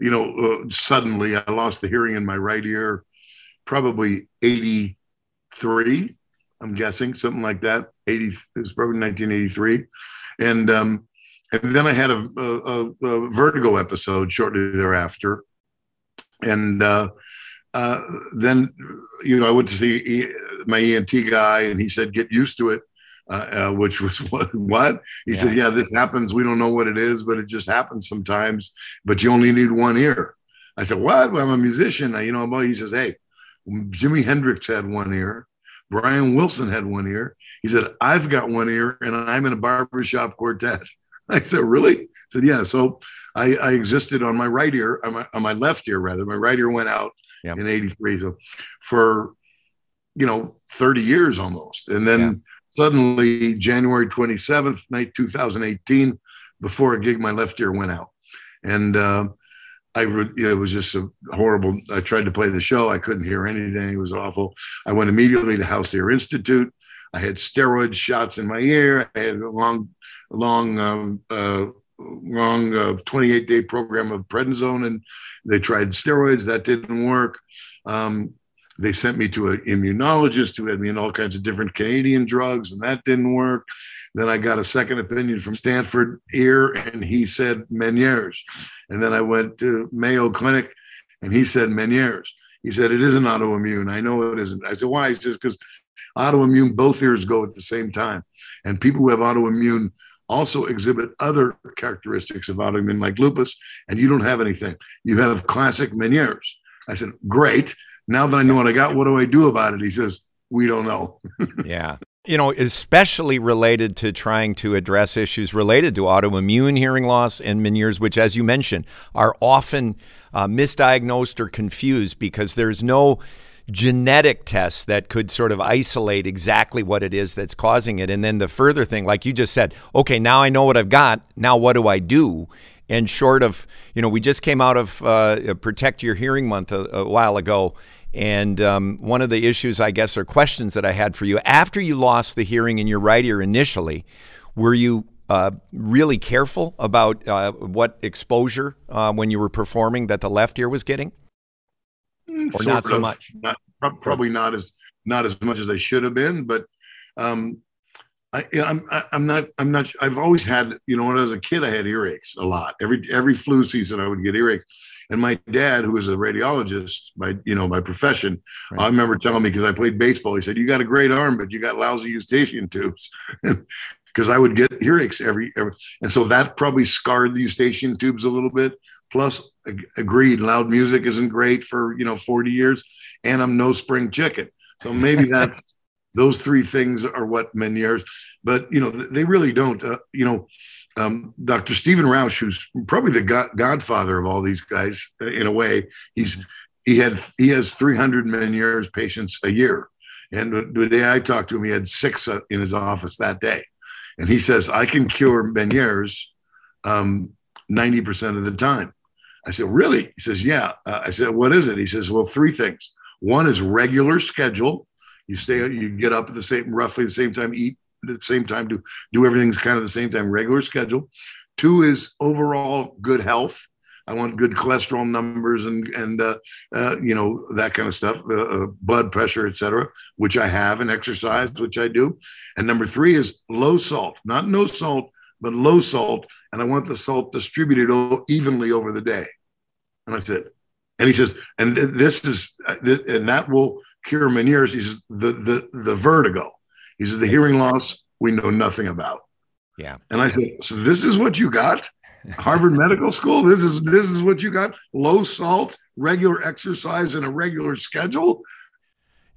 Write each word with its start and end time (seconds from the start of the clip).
you 0.00 0.10
know, 0.10 0.34
uh, 0.34 0.68
suddenly 0.68 1.36
I 1.36 1.50
lost 1.50 1.80
the 1.80 1.88
hearing 1.88 2.16
in 2.16 2.26
my 2.26 2.36
right 2.36 2.64
ear, 2.64 3.04
probably 3.64 4.28
83, 4.42 6.14
I'm 6.60 6.74
guessing, 6.74 7.14
something 7.14 7.42
like 7.42 7.62
that. 7.62 7.90
80, 8.06 8.26
it 8.26 8.34
was 8.56 8.72
probably 8.72 8.98
1983. 9.00 9.84
And 10.38 10.70
um, 10.70 11.08
and 11.62 11.74
then 11.74 11.86
I 11.86 11.92
had 11.92 12.10
a, 12.10 12.28
a, 12.36 13.06
a 13.06 13.30
vertigo 13.30 13.76
episode 13.76 14.32
shortly 14.32 14.72
thereafter, 14.72 15.44
and 16.42 16.82
uh, 16.82 17.10
uh, 17.74 18.02
then 18.32 18.72
you 19.24 19.38
know 19.38 19.46
I 19.46 19.50
went 19.50 19.68
to 19.68 19.74
see 19.74 20.28
my 20.66 20.78
ENT 20.78 21.10
guy, 21.28 21.62
and 21.62 21.80
he 21.80 21.88
said, 21.88 22.12
"Get 22.12 22.32
used 22.32 22.58
to 22.58 22.70
it." 22.70 22.82
Uh, 23.28 23.32
uh, 23.68 23.72
which 23.72 24.00
was 24.00 24.18
what? 24.30 24.54
what? 24.54 25.02
He 25.24 25.32
yeah. 25.32 25.38
said, 25.38 25.56
"Yeah, 25.56 25.70
this 25.70 25.92
happens. 25.92 26.32
We 26.32 26.44
don't 26.44 26.58
know 26.58 26.72
what 26.72 26.88
it 26.88 26.98
is, 26.98 27.22
but 27.22 27.38
it 27.38 27.46
just 27.46 27.68
happens 27.68 28.08
sometimes. 28.08 28.72
But 29.04 29.22
you 29.22 29.32
only 29.32 29.52
need 29.52 29.70
one 29.70 29.96
ear." 29.96 30.34
I 30.76 30.84
said, 30.84 30.98
"What? 30.98 31.32
Well, 31.32 31.42
I'm 31.42 31.50
a 31.50 31.58
musician." 31.58 32.12
You 32.14 32.32
know, 32.32 32.60
he 32.60 32.74
says, 32.74 32.92
"Hey, 32.92 33.16
Jimi 33.68 34.24
Hendrix 34.24 34.66
had 34.66 34.86
one 34.86 35.12
ear. 35.12 35.46
Brian 35.90 36.34
Wilson 36.34 36.70
had 36.70 36.84
one 36.84 37.06
ear. 37.06 37.36
He 37.62 37.68
said, 37.68 37.94
I've 38.00 38.28
got 38.28 38.48
one 38.48 38.68
ear, 38.68 38.98
and 39.00 39.14
I'm 39.14 39.46
in 39.46 39.52
a 39.52 39.56
barbershop 39.56 40.36
quartet." 40.36 40.82
I 41.30 41.40
said, 41.40 41.60
really? 41.60 42.02
I 42.02 42.06
said, 42.30 42.44
yeah. 42.44 42.62
So 42.62 43.00
I, 43.34 43.56
I 43.56 43.72
existed 43.72 44.22
on 44.22 44.36
my 44.36 44.46
right 44.46 44.74
ear, 44.74 45.00
on 45.04 45.12
my, 45.12 45.26
on 45.34 45.42
my, 45.42 45.52
left 45.52 45.88
ear 45.88 45.98
rather. 45.98 46.24
My 46.24 46.34
right 46.34 46.58
ear 46.58 46.70
went 46.70 46.88
out 46.88 47.12
in 47.44 47.66
83. 47.66 48.18
So 48.18 48.36
for, 48.80 49.32
you 50.14 50.26
know, 50.26 50.56
30 50.72 51.02
years 51.02 51.38
almost. 51.38 51.88
And 51.88 52.06
then 52.06 52.20
yeah. 52.20 52.32
suddenly 52.70 53.54
January 53.54 54.06
27th, 54.06 54.90
night 54.90 55.14
2018, 55.14 56.18
before 56.60 56.94
a 56.94 57.00
gig, 57.00 57.20
my 57.20 57.32
left 57.32 57.60
ear 57.60 57.72
went 57.72 57.90
out. 57.90 58.10
And 58.62 58.96
uh, 58.96 59.28
I, 59.94 60.02
you 60.02 60.32
know, 60.36 60.50
it 60.50 60.58
was 60.58 60.72
just 60.72 60.94
a 60.94 61.08
horrible. 61.32 61.80
I 61.90 62.00
tried 62.00 62.26
to 62.26 62.30
play 62.30 62.50
the 62.50 62.60
show. 62.60 62.90
I 62.90 62.98
couldn't 62.98 63.24
hear 63.24 63.46
anything. 63.46 63.94
It 63.94 63.98
was 63.98 64.12
awful. 64.12 64.54
I 64.84 64.92
went 64.92 65.08
immediately 65.08 65.56
to 65.56 65.64
House 65.64 65.94
Ear 65.94 66.10
Institute. 66.10 66.72
I 67.12 67.20
had 67.20 67.36
steroid 67.36 67.94
shots 67.94 68.38
in 68.38 68.46
my 68.46 68.58
ear. 68.58 69.10
I 69.14 69.18
had 69.18 69.36
a 69.36 69.50
long, 69.50 69.90
long, 70.30 70.78
um, 70.78 71.20
uh, 71.30 71.66
long 71.98 72.76
uh, 72.76 72.96
28 73.04 73.48
day 73.48 73.62
program 73.62 74.12
of 74.12 74.28
prednisone, 74.28 74.86
and 74.86 75.02
they 75.44 75.58
tried 75.58 75.90
steroids. 75.90 76.44
That 76.44 76.64
didn't 76.64 77.04
work. 77.04 77.38
Um, 77.84 78.34
they 78.78 78.92
sent 78.92 79.16
me 79.16 79.28
to 79.28 79.52
an 79.52 79.58
immunologist 79.66 80.56
who 80.56 80.66
had 80.66 80.80
me 80.80 80.90
in 80.90 80.98
all 80.98 81.12
kinds 81.12 81.34
of 81.34 81.42
different 81.42 81.74
Canadian 81.74 82.26
drugs, 82.26 82.72
and 82.72 82.80
that 82.82 83.04
didn't 83.04 83.32
work. 83.32 83.66
Then 84.14 84.28
I 84.28 84.36
got 84.36 84.58
a 84.58 84.64
second 84.64 84.98
opinion 84.98 85.38
from 85.38 85.54
Stanford 85.54 86.20
ear, 86.32 86.72
and 86.72 87.04
he 87.04 87.26
said 87.26 87.64
Meniere's. 87.70 88.44
And 88.88 89.02
then 89.02 89.12
I 89.12 89.20
went 89.22 89.58
to 89.58 89.88
Mayo 89.92 90.30
Clinic, 90.30 90.70
and 91.22 91.32
he 91.32 91.44
said 91.44 91.70
Meniere's. 91.70 92.34
He 92.62 92.70
said, 92.70 92.90
It 92.90 93.00
isn't 93.00 93.22
autoimmune. 93.22 93.90
I 93.90 94.00
know 94.00 94.32
it 94.32 94.38
isn't. 94.38 94.66
I 94.66 94.74
said, 94.74 94.88
Why? 94.88 95.10
He 95.10 95.14
says, 95.14 95.36
Because 95.36 95.58
autoimmune, 96.16 96.74
both 96.74 97.02
ears 97.02 97.24
go 97.24 97.44
at 97.44 97.54
the 97.54 97.62
same 97.62 97.92
time. 97.92 98.24
And 98.64 98.80
people 98.80 99.00
who 99.00 99.10
have 99.10 99.20
autoimmune 99.20 99.92
also 100.28 100.64
exhibit 100.64 101.10
other 101.20 101.56
characteristics 101.76 102.48
of 102.48 102.56
autoimmune, 102.56 103.00
like 103.00 103.18
lupus, 103.18 103.56
and 103.88 103.98
you 103.98 104.08
don't 104.08 104.20
have 104.24 104.40
anything. 104.40 104.76
You 105.04 105.20
have 105.20 105.46
classic 105.46 105.92
Meniere's. 105.92 106.56
I 106.88 106.94
said, 106.94 107.10
Great. 107.26 107.74
Now 108.08 108.26
that 108.26 108.36
I 108.36 108.42
know 108.42 108.54
what 108.54 108.66
I 108.66 108.72
got, 108.72 108.94
what 108.94 109.04
do 109.04 109.18
I 109.18 109.24
do 109.24 109.48
about 109.48 109.74
it? 109.74 109.80
He 109.80 109.90
says, 109.90 110.20
We 110.50 110.66
don't 110.66 110.84
know. 110.84 111.20
yeah 111.64 111.98
you 112.26 112.36
know, 112.36 112.50
especially 112.52 113.38
related 113.38 113.96
to 113.96 114.12
trying 114.12 114.54
to 114.56 114.74
address 114.74 115.16
issues 115.16 115.54
related 115.54 115.94
to 115.94 116.02
autoimmune 116.02 116.76
hearing 116.76 117.04
loss 117.04 117.40
and 117.40 117.64
Meniere's, 117.64 118.00
which, 118.00 118.18
as 118.18 118.36
you 118.36 118.42
mentioned, 118.42 118.84
are 119.14 119.36
often 119.40 119.96
uh, 120.34 120.46
misdiagnosed 120.46 121.38
or 121.38 121.48
confused 121.48 122.18
because 122.18 122.54
there's 122.54 122.82
no 122.82 123.20
genetic 123.70 124.44
tests 124.44 124.84
that 124.84 125.08
could 125.08 125.30
sort 125.30 125.52
of 125.52 125.60
isolate 125.60 126.26
exactly 126.26 126.82
what 126.82 127.02
it 127.02 127.12
is 127.12 127.34
that's 127.34 127.54
causing 127.54 127.98
it. 127.98 128.10
And 128.10 128.22
then 128.22 128.38
the 128.38 128.48
further 128.48 128.84
thing, 128.84 129.04
like 129.04 129.26
you 129.26 129.32
just 129.32 129.52
said, 129.52 129.74
okay, 129.94 130.18
now 130.18 130.42
I 130.42 130.48
know 130.48 130.64
what 130.64 130.76
I've 130.76 130.88
got. 130.88 131.24
Now 131.36 131.56
what 131.56 131.72
do 131.72 131.88
I 131.88 131.98
do? 131.98 132.48
And 132.88 133.10
short 133.10 133.42
of, 133.42 133.66
you 133.94 134.02
know, 134.02 134.08
we 134.08 134.20
just 134.20 134.42
came 134.42 134.60
out 134.60 134.76
of 134.76 135.02
uh, 135.02 135.54
Protect 135.54 136.02
Your 136.02 136.14
Hearing 136.14 136.48
Month 136.48 136.70
a, 136.70 136.84
a 136.98 137.08
while 137.08 137.36
ago 137.36 137.74
and 138.16 138.60
um, 138.62 138.96
one 139.00 139.20
of 139.20 139.28
the 139.28 139.46
issues, 139.46 139.78
I 139.78 139.90
guess, 139.90 140.16
or 140.16 140.24
questions 140.24 140.72
that 140.72 140.86
I 140.86 140.92
had 140.92 141.14
for 141.14 141.26
you 141.26 141.38
after 141.40 141.80
you 141.80 141.96
lost 141.96 142.34
the 142.34 142.44
hearing 142.44 142.78
in 142.78 142.86
your 142.86 142.98
right 142.98 143.24
ear 143.24 143.42
initially, 143.42 144.06
were 144.54 144.72
you 144.72 145.04
uh, 145.28 145.50
really 145.72 146.16
careful 146.16 146.74
about 146.78 147.28
uh, 147.28 147.52
what 147.52 147.98
exposure 148.00 148.76
uh, 148.88 149.12
when 149.12 149.30
you 149.30 149.38
were 149.38 149.50
performing 149.50 150.06
that 150.06 150.22
the 150.22 150.30
left 150.30 150.58
ear 150.58 150.68
was 150.68 150.82
getting, 150.82 151.12
or 152.28 152.52
sort 152.52 152.66
not 152.66 152.86
so 152.86 152.96
of, 152.96 153.00
much? 153.02 153.32
Not, 153.42 153.56
probably 154.00 154.28
not 154.28 154.54
as 154.54 154.72
not 155.04 155.24
as 155.24 155.40
much 155.40 155.58
as 155.58 155.70
I 155.70 155.76
should 155.76 156.02
have 156.02 156.14
been, 156.14 156.44
but 156.44 156.64
um, 157.16 157.58
I, 158.32 158.44
I'm 158.54 158.88
I'm 159.12 159.26
not 159.26 159.48
I'm 159.58 159.70
not 159.70 159.92
I've 160.00 160.18
always 160.18 160.42
had 160.42 160.74
you 160.86 160.96
know 160.96 161.04
when 161.04 161.18
I 161.18 161.22
was 161.22 161.32
a 161.32 161.38
kid 161.38 161.62
I 161.62 161.70
had 161.70 161.86
earaches 161.86 162.36
a 162.36 162.44
lot 162.44 162.74
every 162.82 163.06
every 163.10 163.34
flu 163.34 163.62
season 163.64 164.00
I 164.00 164.08
would 164.08 164.22
get 164.24 164.34
earaches 164.34 164.64
and 165.10 165.20
my 165.20 165.38
dad, 165.50 165.84
who 165.84 165.92
was 165.92 166.08
a 166.08 166.12
radiologist 166.12 167.12
by 167.16 167.36
you 167.44 167.54
know 167.54 167.68
by 167.68 167.80
profession, 167.80 168.42
right. 168.72 168.82
I 168.82 168.86
remember 168.86 169.16
telling 169.16 169.42
me 169.42 169.50
because 169.50 169.64
I 169.64 169.72
played 169.72 169.98
baseball. 169.98 170.34
He 170.34 170.42
said, 170.42 170.56
"You 170.56 170.66
got 170.66 170.80
a 170.80 170.84
great 170.84 171.12
arm, 171.12 171.36
but 171.36 171.52
you 171.52 171.60
got 171.60 171.78
lousy 171.78 172.08
eustachian 172.10 172.68
tubes." 172.68 173.10
Because 174.14 174.30
I 174.30 174.38
would 174.38 174.56
get 174.56 174.70
earaches 174.80 175.20
every, 175.20 175.52
every, 175.58 175.72
and 176.00 176.10
so 176.10 176.24
that 176.24 176.56
probably 176.56 176.86
scarred 176.86 177.34
the 177.34 177.42
eustachian 177.42 177.98
tubes 177.98 178.24
a 178.24 178.30
little 178.30 178.48
bit. 178.48 178.72
Plus, 179.12 179.48
ag- 179.66 179.86
agreed, 179.96 180.40
loud 180.40 180.70
music 180.70 181.04
isn't 181.04 181.28
great 181.28 181.64
for 181.64 181.96
you 181.98 182.04
know 182.04 182.16
40 182.16 182.50
years, 182.50 182.82
and 183.24 183.42
I'm 183.42 183.56
no 183.56 183.72
spring 183.72 184.10
chicken. 184.10 184.48
So 184.82 184.92
maybe 184.92 185.24
that 185.30 185.62
those 186.14 186.40
three 186.40 186.62
things 186.62 187.04
are 187.04 187.26
what 187.26 187.54
Meniere's, 187.54 188.02
but 188.42 188.72
you 188.72 188.80
know 188.80 188.90
they 188.90 189.24
really 189.24 189.52
don't. 189.52 189.82
Uh, 189.84 189.98
you 190.12 190.24
know, 190.24 190.48
um, 190.96 191.34
Dr. 191.42 191.74
Steven 191.74 192.06
Rauch, 192.06 192.38
who's 192.38 192.68
probably 192.86 193.12
the 193.12 193.22
god- 193.22 193.50
godfather 193.54 194.18
of 194.18 194.26
all 194.26 194.42
these 194.42 194.62
guys 194.62 195.10
uh, 195.20 195.26
in 195.26 195.46
a 195.46 195.52
way, 195.52 195.88
he's 196.14 196.44
he 196.84 196.98
had 196.98 197.20
he 197.36 197.48
has 197.48 197.74
300 197.74 198.26
Meniere's 198.26 198.88
patients 198.88 199.38
a 199.44 199.50
year, 199.50 199.88
and 200.32 200.74
the 200.74 200.88
day 200.88 201.10
I 201.10 201.20
talked 201.20 201.50
to 201.50 201.56
him, 201.56 201.64
he 201.64 201.70
had 201.70 201.86
six 201.86 202.26
uh, 202.26 202.40
in 202.50 202.60
his 202.60 202.74
office 202.74 203.18
that 203.18 203.40
day, 203.40 203.62
and 204.18 204.28
he 204.28 204.38
says 204.38 204.68
I 204.68 204.86
can 204.86 205.08
cure 205.08 205.44
Meniere's 205.44 206.32
um, 206.84 207.30
90% 207.70 208.38
of 208.38 208.44
the 208.44 208.52
time. 208.52 208.92
I 209.46 209.52
said, 209.52 209.66
really? 209.66 210.12
He 210.16 210.20
says, 210.20 210.44
yeah. 210.44 210.72
Uh, 210.84 211.02
I 211.04 211.10
said, 211.10 211.30
what 211.30 211.54
is 211.54 211.68
it? 211.68 211.78
He 211.78 211.86
says, 211.86 212.10
well, 212.10 212.24
three 212.24 212.52
things. 212.52 212.92
One 213.20 213.46
is 213.46 213.60
regular 213.60 214.20
schedule. 214.20 214.86
You 215.26 215.36
stay, 215.36 215.58
you 215.58 215.96
get 215.96 216.12
up 216.12 216.28
at 216.28 216.34
the 216.34 216.42
same, 216.42 216.74
roughly 216.74 217.04
the 217.04 217.10
same 217.10 217.32
time, 217.32 217.54
eat 217.54 217.78
at 218.08 218.14
the 218.14 218.24
same 218.24 218.46
time, 218.46 218.68
do 218.68 218.82
do 219.12 219.26
everything's 219.26 219.58
kind 219.58 219.76
of 219.76 219.84
the 219.84 219.90
same 219.90 220.10
time, 220.10 220.30
regular 220.30 220.62
schedule. 220.62 221.08
Two 221.56 221.82
is 221.82 222.10
overall 222.20 222.96
good 223.00 223.20
health. 223.20 223.66
I 224.08 224.14
want 224.14 224.36
good 224.36 224.52
cholesterol 224.52 225.08
numbers 225.08 225.64
and 225.64 225.88
and 225.88 226.20
uh, 226.20 226.38
uh, 226.74 226.96
you 227.00 227.14
know 227.14 227.46
that 227.54 227.74
kind 227.74 227.88
of 227.88 227.94
stuff, 227.94 228.22
uh, 228.30 228.34
uh 228.34 228.66
blood 228.80 229.10
pressure, 229.10 229.46
etc., 229.46 229.88
which 230.16 230.38
I 230.38 230.46
have, 230.46 230.80
and 230.80 230.90
exercise, 230.90 231.50
which 231.52 231.78
I 231.78 231.88
do. 231.88 232.18
And 232.56 232.66
number 232.66 232.86
three 232.86 233.16
is 233.16 233.38
low 233.48 233.78
salt, 233.78 234.16
not 234.24 234.48
no 234.48 234.66
salt, 234.66 235.10
but 235.40 235.52
low 235.52 235.80
salt. 235.80 236.26
And 236.56 236.62
I 236.62 236.64
want 236.64 236.86
the 236.86 236.96
salt 236.96 237.32
distributed 237.32 237.90
evenly 238.30 238.72
over 238.72 238.90
the 238.90 239.02
day. 239.02 239.26
And 240.06 240.16
I 240.16 240.20
said, 240.20 240.44
and 240.98 241.06
he 241.06 241.12
says, 241.12 241.36
and 241.58 241.76
th- 241.76 241.90
this 241.90 242.24
is, 242.24 242.54
uh, 242.66 242.76
th- 242.76 243.02
and 243.06 243.28
that 243.28 243.50
will 243.50 243.82
cure 244.06 244.30
Meniere's. 244.30 244.72
He 244.72 244.80
says, 244.80 245.02
the, 245.10 245.32
the, 245.32 245.68
the 245.74 245.94
vertigo. 245.94 246.52
He 246.96 247.04
says, 247.04 247.18
the 247.18 247.26
hearing 247.26 247.58
loss 247.58 248.02
we 248.20 248.32
know 248.32 248.48
nothing 248.48 248.88
about. 248.88 249.24
Yeah. 249.76 249.98
And 250.08 250.22
I 250.22 250.30
said, 250.30 250.44
so 250.62 250.76
this 250.76 251.04
is 251.04 251.18
what 251.18 251.38
you 251.38 251.50
got? 251.50 251.90
Harvard 252.38 252.72
Medical 252.72 253.12
School. 253.12 253.42
This 253.42 253.62
is 253.62 253.82
this 253.82 254.08
is 254.10 254.22
what 254.22 254.42
you 254.42 254.50
got. 254.50 254.74
Low 254.94 255.24
salt, 255.24 255.76
regular 255.96 256.42
exercise, 256.42 257.16
and 257.16 257.26
a 257.26 257.28
regular 257.28 257.76
schedule. 257.76 258.40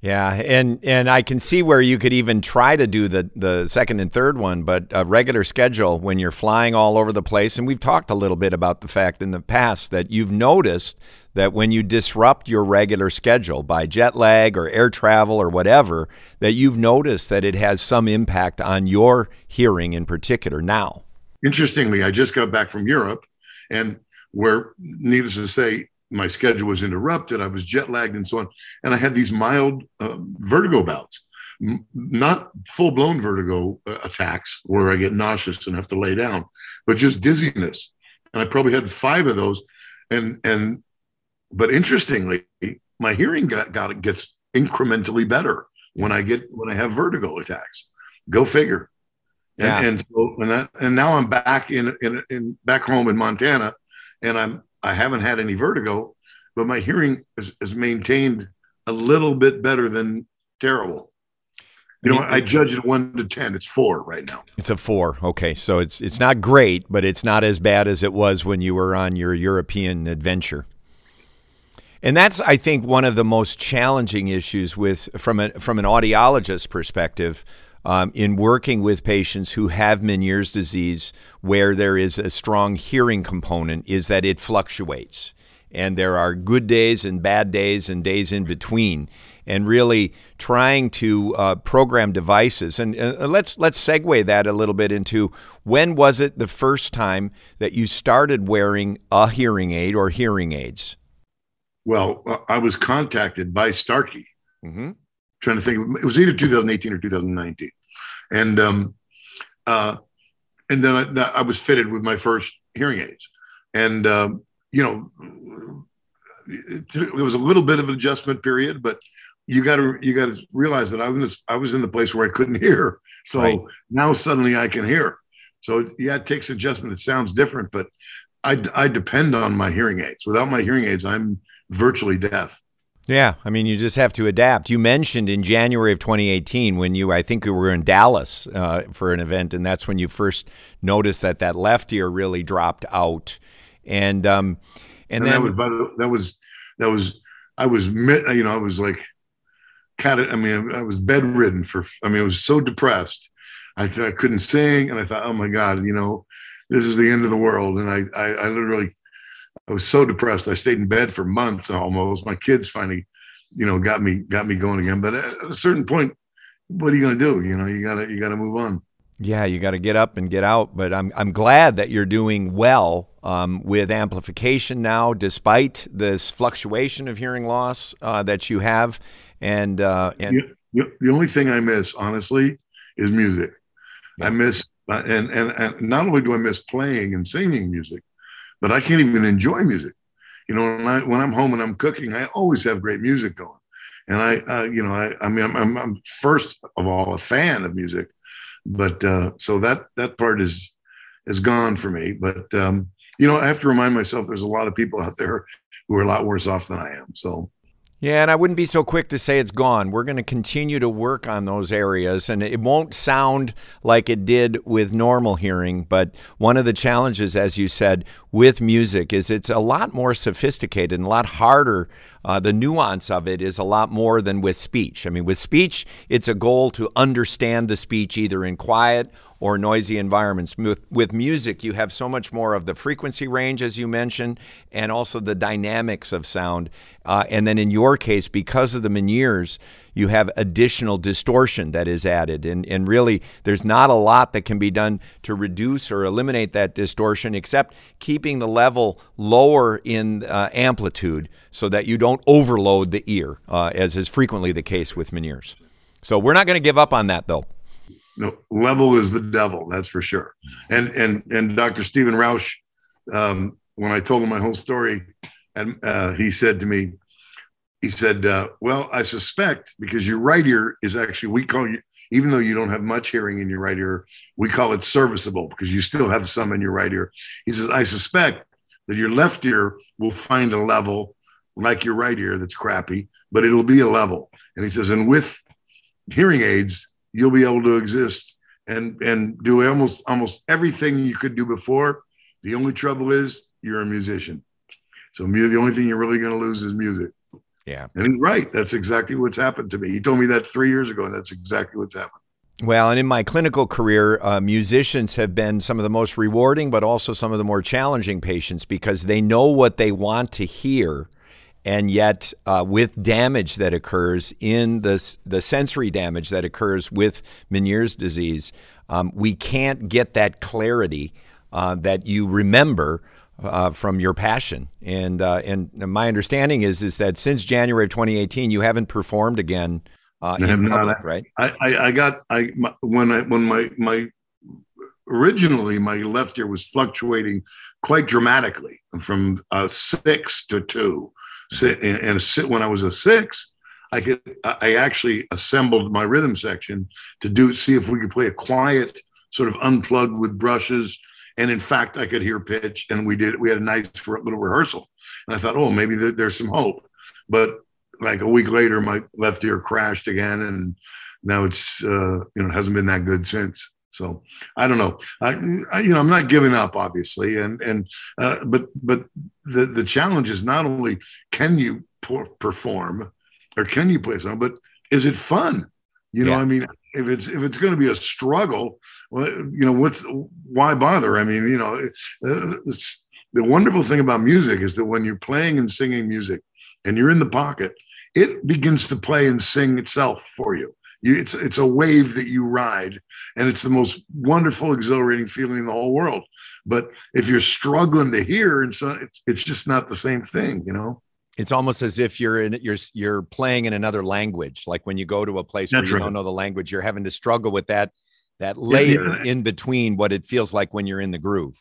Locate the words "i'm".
51.18-51.28, 54.38-54.64, 131.06-131.42, 170.94-171.12, 171.16-171.32, 191.22-191.34, 191.62-191.76, 195.46-195.56, 195.56-195.78, 195.78-196.02, 366.00-366.10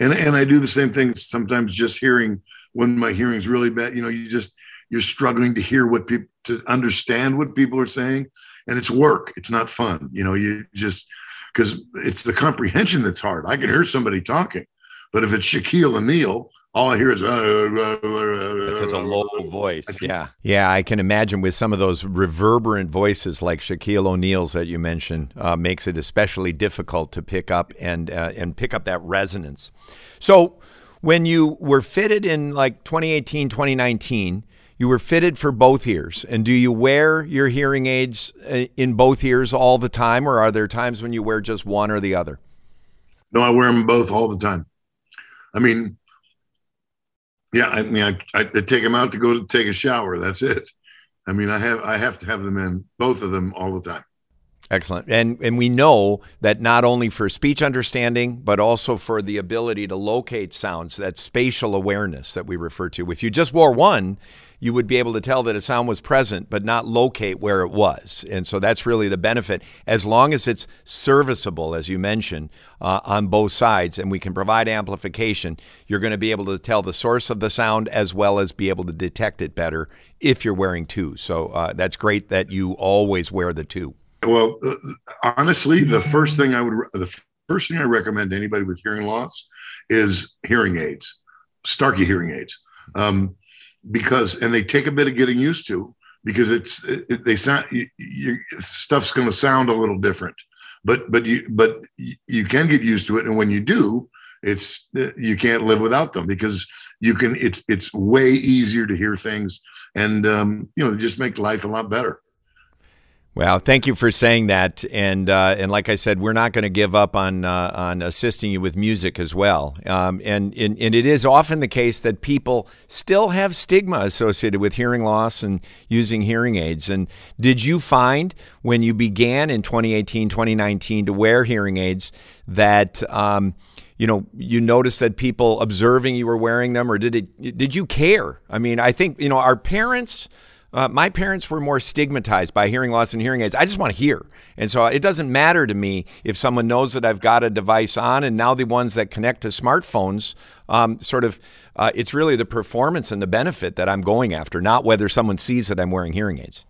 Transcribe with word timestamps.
and 0.00 0.12
and 0.12 0.36
i 0.36 0.44
do 0.44 0.58
the 0.58 0.68
same 0.68 0.92
thing 0.92 1.14
sometimes 1.14 1.74
just 1.74 1.98
hearing 1.98 2.42
when 2.72 2.98
my 2.98 3.12
hearing's 3.12 3.46
really 3.46 3.70
bad 3.70 3.94
you 3.96 4.02
know 4.02 4.08
you 4.08 4.28
just 4.28 4.54
you're 4.90 5.00
struggling 5.00 5.54
to 5.54 5.62
hear 5.62 5.86
what 5.86 6.06
people 6.06 6.28
to 6.44 6.62
understand 6.66 7.38
what 7.38 7.54
people 7.54 7.80
are 7.80 7.86
saying 7.86 8.26
and 8.66 8.76
it's 8.76 8.90
work 8.90 9.32
it's 9.36 9.50
not 9.50 9.70
fun 9.70 10.10
you 10.12 10.24
know 10.24 10.34
you 10.34 10.64
just 10.74 11.06
because 11.52 11.80
it's 11.94 12.24
the 12.24 12.32
comprehension 12.32 13.02
that's 13.02 13.20
hard 13.20 13.44
i 13.46 13.56
can 13.56 13.68
hear 13.68 13.84
somebody 13.84 14.20
talking 14.20 14.66
but 15.12 15.22
if 15.22 15.32
it's 15.32 15.46
shaquille 15.46 15.96
o'neal 15.96 16.50
all 16.74 16.90
I 16.90 16.96
hear 16.96 17.12
is 17.12 17.22
uh, 17.22 18.74
such 18.74 18.92
a 18.92 18.98
low 18.98 19.28
voice. 19.48 19.86
Yeah, 20.02 20.28
yeah, 20.42 20.70
I 20.70 20.82
can 20.82 20.98
imagine 20.98 21.40
with 21.40 21.54
some 21.54 21.72
of 21.72 21.78
those 21.78 22.04
reverberant 22.04 22.90
voices 22.90 23.40
like 23.40 23.60
Shaquille 23.60 24.06
O'Neal's 24.06 24.54
that 24.54 24.66
you 24.66 24.78
mentioned 24.80 25.32
uh, 25.36 25.54
makes 25.54 25.86
it 25.86 25.96
especially 25.96 26.52
difficult 26.52 27.12
to 27.12 27.22
pick 27.22 27.50
up 27.50 27.72
and 27.78 28.10
uh, 28.10 28.32
and 28.36 28.56
pick 28.56 28.74
up 28.74 28.84
that 28.86 29.00
resonance. 29.02 29.70
So 30.18 30.58
when 31.00 31.26
you 31.26 31.56
were 31.60 31.82
fitted 31.82 32.24
in 32.24 32.50
like 32.50 32.82
2018, 32.82 33.48
2019, 33.48 34.42
you 34.76 34.88
were 34.88 34.98
fitted 34.98 35.38
for 35.38 35.52
both 35.52 35.86
ears. 35.86 36.24
And 36.28 36.44
do 36.44 36.50
you 36.50 36.72
wear 36.72 37.22
your 37.22 37.48
hearing 37.48 37.86
aids 37.86 38.32
uh, 38.50 38.64
in 38.76 38.94
both 38.94 39.22
ears 39.22 39.52
all 39.52 39.78
the 39.78 39.88
time, 39.88 40.28
or 40.28 40.40
are 40.40 40.50
there 40.50 40.66
times 40.66 41.02
when 41.02 41.12
you 41.12 41.22
wear 41.22 41.40
just 41.40 41.64
one 41.64 41.92
or 41.92 42.00
the 42.00 42.16
other? 42.16 42.40
No, 43.30 43.42
I 43.42 43.50
wear 43.50 43.72
them 43.72 43.86
both 43.86 44.10
all 44.10 44.26
the 44.26 44.38
time. 44.38 44.66
I 45.52 45.60
mean, 45.60 45.98
yeah, 47.54 47.68
I 47.68 47.82
mean, 47.82 48.02
I, 48.02 48.40
I, 48.40 48.44
take 48.44 48.82
them 48.82 48.96
out 48.96 49.12
to 49.12 49.18
go 49.18 49.38
to 49.38 49.46
take 49.46 49.68
a 49.68 49.72
shower. 49.72 50.18
That's 50.18 50.42
it. 50.42 50.68
I 51.26 51.32
mean, 51.32 51.48
I 51.48 51.58
have 51.58 51.80
I 51.82 51.96
have 51.96 52.18
to 52.18 52.26
have 52.26 52.42
them 52.42 52.58
in 52.58 52.84
both 52.98 53.22
of 53.22 53.30
them 53.30 53.54
all 53.54 53.78
the 53.78 53.92
time. 53.92 54.04
Excellent. 54.70 55.08
And 55.08 55.38
and 55.40 55.56
we 55.56 55.68
know 55.68 56.20
that 56.40 56.60
not 56.60 56.84
only 56.84 57.08
for 57.08 57.28
speech 57.28 57.62
understanding, 57.62 58.40
but 58.42 58.58
also 58.58 58.96
for 58.96 59.22
the 59.22 59.36
ability 59.36 59.86
to 59.86 59.94
locate 59.94 60.52
sounds, 60.52 60.96
that 60.96 61.16
spatial 61.16 61.76
awareness 61.76 62.34
that 62.34 62.46
we 62.46 62.56
refer 62.56 62.88
to. 62.90 63.10
If 63.12 63.22
you 63.22 63.30
just 63.30 63.52
wore 63.52 63.72
one, 63.72 64.18
you 64.64 64.72
would 64.72 64.86
be 64.86 64.96
able 64.96 65.12
to 65.12 65.20
tell 65.20 65.42
that 65.42 65.54
a 65.54 65.60
sound 65.60 65.86
was 65.86 66.00
present, 66.00 66.48
but 66.48 66.64
not 66.64 66.86
locate 66.86 67.38
where 67.38 67.60
it 67.60 67.68
was. 67.68 68.24
And 68.30 68.46
so 68.46 68.58
that's 68.58 68.86
really 68.86 69.10
the 69.10 69.18
benefit. 69.18 69.60
As 69.86 70.06
long 70.06 70.32
as 70.32 70.48
it's 70.48 70.66
serviceable, 70.84 71.74
as 71.74 71.90
you 71.90 71.98
mentioned, 71.98 72.48
uh, 72.80 73.00
on 73.04 73.26
both 73.26 73.52
sides, 73.52 73.98
and 73.98 74.10
we 74.10 74.18
can 74.18 74.32
provide 74.32 74.66
amplification, 74.66 75.58
you're 75.86 76.00
going 76.00 76.12
to 76.12 76.18
be 76.18 76.30
able 76.30 76.46
to 76.46 76.58
tell 76.58 76.80
the 76.80 76.94
source 76.94 77.28
of 77.28 77.40
the 77.40 77.50
sound 77.50 77.88
as 77.88 78.14
well 78.14 78.38
as 78.38 78.52
be 78.52 78.70
able 78.70 78.84
to 78.84 78.92
detect 78.94 79.42
it 79.42 79.54
better 79.54 79.86
if 80.18 80.46
you're 80.46 80.54
wearing 80.54 80.86
two. 80.86 81.14
So 81.18 81.48
uh, 81.48 81.74
that's 81.74 81.96
great 81.96 82.30
that 82.30 82.50
you 82.50 82.72
always 82.72 83.30
wear 83.30 83.52
the 83.52 83.64
two. 83.64 83.94
Well, 84.26 84.58
uh, 84.64 84.76
honestly, 85.36 85.84
the 85.84 86.00
first 86.00 86.38
thing 86.38 86.54
I 86.54 86.62
would, 86.62 86.88
the 86.94 87.14
first 87.50 87.68
thing 87.68 87.76
I 87.76 87.82
recommend 87.82 88.30
to 88.30 88.36
anybody 88.38 88.64
with 88.64 88.80
hearing 88.82 89.06
loss 89.06 89.46
is 89.90 90.32
hearing 90.48 90.78
aids, 90.78 91.14
Starkey 91.66 92.06
hearing 92.06 92.30
aids. 92.30 92.58
Um, 92.94 93.36
because 93.90 94.36
and 94.36 94.52
they 94.52 94.62
take 94.62 94.86
a 94.86 94.92
bit 94.92 95.08
of 95.08 95.16
getting 95.16 95.38
used 95.38 95.66
to 95.68 95.94
because 96.24 96.50
it's 96.50 96.84
it, 96.84 97.24
they 97.24 97.36
sound 97.36 97.66
you, 97.70 97.88
you, 97.98 98.38
stuff's 98.58 99.12
going 99.12 99.28
to 99.28 99.32
sound 99.32 99.68
a 99.68 99.74
little 99.74 99.98
different. 99.98 100.36
But 100.84 101.10
but 101.10 101.24
you 101.24 101.46
but 101.48 101.80
you 102.26 102.44
can 102.44 102.66
get 102.68 102.82
used 102.82 103.06
to 103.08 103.18
it 103.18 103.26
and 103.26 103.36
when 103.36 103.50
you 103.50 103.60
do 103.60 104.08
it's 104.42 104.88
you 105.16 105.36
can't 105.36 105.64
live 105.64 105.80
without 105.80 106.12
them 106.12 106.26
because 106.26 106.66
you 107.00 107.14
can 107.14 107.36
it's 107.40 107.64
it's 107.66 107.92
way 107.94 108.30
easier 108.30 108.86
to 108.86 108.94
hear 108.94 109.16
things 109.16 109.62
and 109.94 110.26
um, 110.26 110.68
you 110.76 110.84
know 110.84 110.94
just 110.96 111.18
make 111.18 111.38
life 111.38 111.64
a 111.64 111.68
lot 111.68 111.88
better 111.88 112.20
well, 113.36 113.58
thank 113.58 113.88
you 113.88 113.96
for 113.96 114.12
saying 114.12 114.46
that, 114.46 114.84
and 114.92 115.28
uh, 115.28 115.56
and 115.58 115.68
like 115.68 115.88
I 115.88 115.96
said, 115.96 116.20
we're 116.20 116.32
not 116.32 116.52
going 116.52 116.62
to 116.62 116.68
give 116.68 116.94
up 116.94 117.16
on 117.16 117.44
uh, 117.44 117.72
on 117.74 118.00
assisting 118.00 118.52
you 118.52 118.60
with 118.60 118.76
music 118.76 119.18
as 119.18 119.34
well. 119.34 119.76
Um, 119.86 120.20
and, 120.24 120.54
and 120.54 120.78
and 120.78 120.94
it 120.94 121.04
is 121.04 121.26
often 121.26 121.58
the 121.58 121.66
case 121.66 121.98
that 122.00 122.20
people 122.20 122.68
still 122.86 123.30
have 123.30 123.56
stigma 123.56 123.98
associated 123.98 124.60
with 124.60 124.74
hearing 124.74 125.02
loss 125.02 125.42
and 125.42 125.60
using 125.88 126.22
hearing 126.22 126.54
aids. 126.54 126.88
And 126.88 127.08
did 127.40 127.64
you 127.64 127.80
find 127.80 128.36
when 128.62 128.84
you 128.84 128.94
began 128.94 129.50
in 129.50 129.62
2018, 129.62 130.28
2019 130.28 131.06
to 131.06 131.12
wear 131.12 131.42
hearing 131.42 131.76
aids 131.76 132.12
that 132.46 133.02
um, 133.12 133.56
you 133.96 134.06
know 134.06 134.26
you 134.36 134.60
noticed 134.60 135.00
that 135.00 135.16
people 135.16 135.60
observing 135.60 136.14
you 136.14 136.28
were 136.28 136.36
wearing 136.36 136.72
them, 136.74 136.88
or 136.88 136.98
did 136.98 137.16
it 137.16 137.58
did 137.58 137.74
you 137.74 137.84
care? 137.84 138.40
I 138.48 138.60
mean, 138.60 138.78
I 138.78 138.92
think 138.92 139.20
you 139.20 139.28
know 139.28 139.38
our 139.38 139.56
parents 139.56 140.28
uh, 140.74 140.88
my 140.88 141.08
parents 141.08 141.48
were 141.48 141.60
more 141.60 141.78
stigmatized 141.78 142.52
by 142.52 142.68
hearing 142.68 142.90
loss 142.90 143.12
and 143.12 143.22
hearing 143.22 143.42
aids. 143.42 143.54
I 143.54 143.64
just 143.64 143.78
want 143.78 143.92
to 143.92 143.98
hear. 143.98 144.26
And 144.56 144.68
so 144.68 144.84
it 144.86 145.00
doesn't 145.00 145.30
matter 145.30 145.68
to 145.68 145.74
me 145.74 146.04
if 146.24 146.36
someone 146.36 146.66
knows 146.66 146.94
that 146.94 147.04
I've 147.04 147.20
got 147.20 147.44
a 147.44 147.48
device 147.48 147.96
on. 147.96 148.24
And 148.24 148.36
now 148.36 148.54
the 148.54 148.64
ones 148.64 148.94
that 148.94 149.08
connect 149.10 149.42
to 149.42 149.48
smartphones, 149.48 150.34
um, 150.68 150.98
sort 150.98 151.22
of, 151.22 151.38
uh, 151.76 151.92
it's 151.94 152.12
really 152.12 152.34
the 152.34 152.44
performance 152.44 153.12
and 153.12 153.22
the 153.22 153.28
benefit 153.28 153.76
that 153.76 153.88
I'm 153.88 154.00
going 154.00 154.34
after, 154.34 154.60
not 154.60 154.84
whether 154.84 155.08
someone 155.08 155.38
sees 155.38 155.68
that 155.68 155.78
I'm 155.78 155.92
wearing 155.92 156.12
hearing 156.12 156.38
aids. 156.38 156.66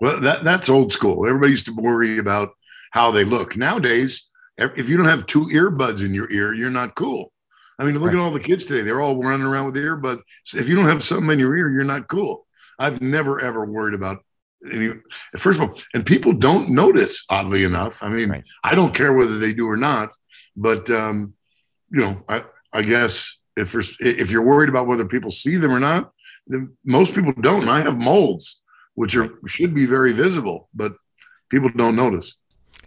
Well, 0.00 0.20
that, 0.20 0.44
that's 0.44 0.68
old 0.68 0.92
school. 0.92 1.26
Everybody 1.26 1.50
used 1.50 1.66
to 1.66 1.74
worry 1.74 2.18
about 2.18 2.50
how 2.92 3.10
they 3.10 3.24
look. 3.24 3.56
Nowadays, 3.56 4.28
if 4.56 4.88
you 4.88 4.96
don't 4.96 5.06
have 5.06 5.26
two 5.26 5.46
earbuds 5.46 6.04
in 6.04 6.14
your 6.14 6.30
ear, 6.30 6.54
you're 6.54 6.70
not 6.70 6.94
cool. 6.94 7.32
I 7.80 7.84
mean, 7.84 7.94
look 7.94 8.12
right. 8.12 8.14
at 8.14 8.20
all 8.20 8.30
the 8.30 8.38
kids 8.38 8.66
today. 8.66 8.82
They're 8.82 9.00
all 9.00 9.20
running 9.20 9.44
around 9.44 9.66
with 9.66 9.74
earbuds. 9.74 10.22
If 10.54 10.68
you 10.68 10.76
don't 10.76 10.86
have 10.86 11.02
something 11.02 11.30
in 11.30 11.40
your 11.40 11.56
ear, 11.56 11.68
you're 11.68 11.82
not 11.82 12.06
cool. 12.06 12.43
I've 12.78 13.00
never 13.00 13.40
ever 13.40 13.64
worried 13.64 13.94
about 13.94 14.24
any. 14.70 14.90
First 15.36 15.60
of 15.60 15.68
all, 15.68 15.80
and 15.92 16.04
people 16.04 16.32
don't 16.32 16.70
notice. 16.70 17.24
Oddly 17.28 17.64
enough, 17.64 18.02
I 18.02 18.08
mean, 18.08 18.30
right. 18.30 18.44
I 18.62 18.74
don't 18.74 18.94
care 18.94 19.12
whether 19.12 19.38
they 19.38 19.52
do 19.52 19.68
or 19.68 19.76
not. 19.76 20.10
But 20.56 20.90
um, 20.90 21.34
you 21.90 22.00
know, 22.00 22.22
I, 22.28 22.44
I 22.72 22.82
guess 22.82 23.38
if 23.56 23.74
if 24.00 24.30
you're 24.30 24.42
worried 24.42 24.68
about 24.68 24.86
whether 24.86 25.04
people 25.04 25.30
see 25.30 25.56
them 25.56 25.72
or 25.72 25.80
not, 25.80 26.12
then 26.46 26.76
most 26.84 27.14
people 27.14 27.32
don't. 27.40 27.68
I 27.68 27.82
have 27.82 27.98
molds, 27.98 28.60
which 28.94 29.16
are 29.16 29.30
should 29.46 29.74
be 29.74 29.86
very 29.86 30.12
visible, 30.12 30.68
but 30.74 30.94
people 31.50 31.70
don't 31.74 31.96
notice. 31.96 32.34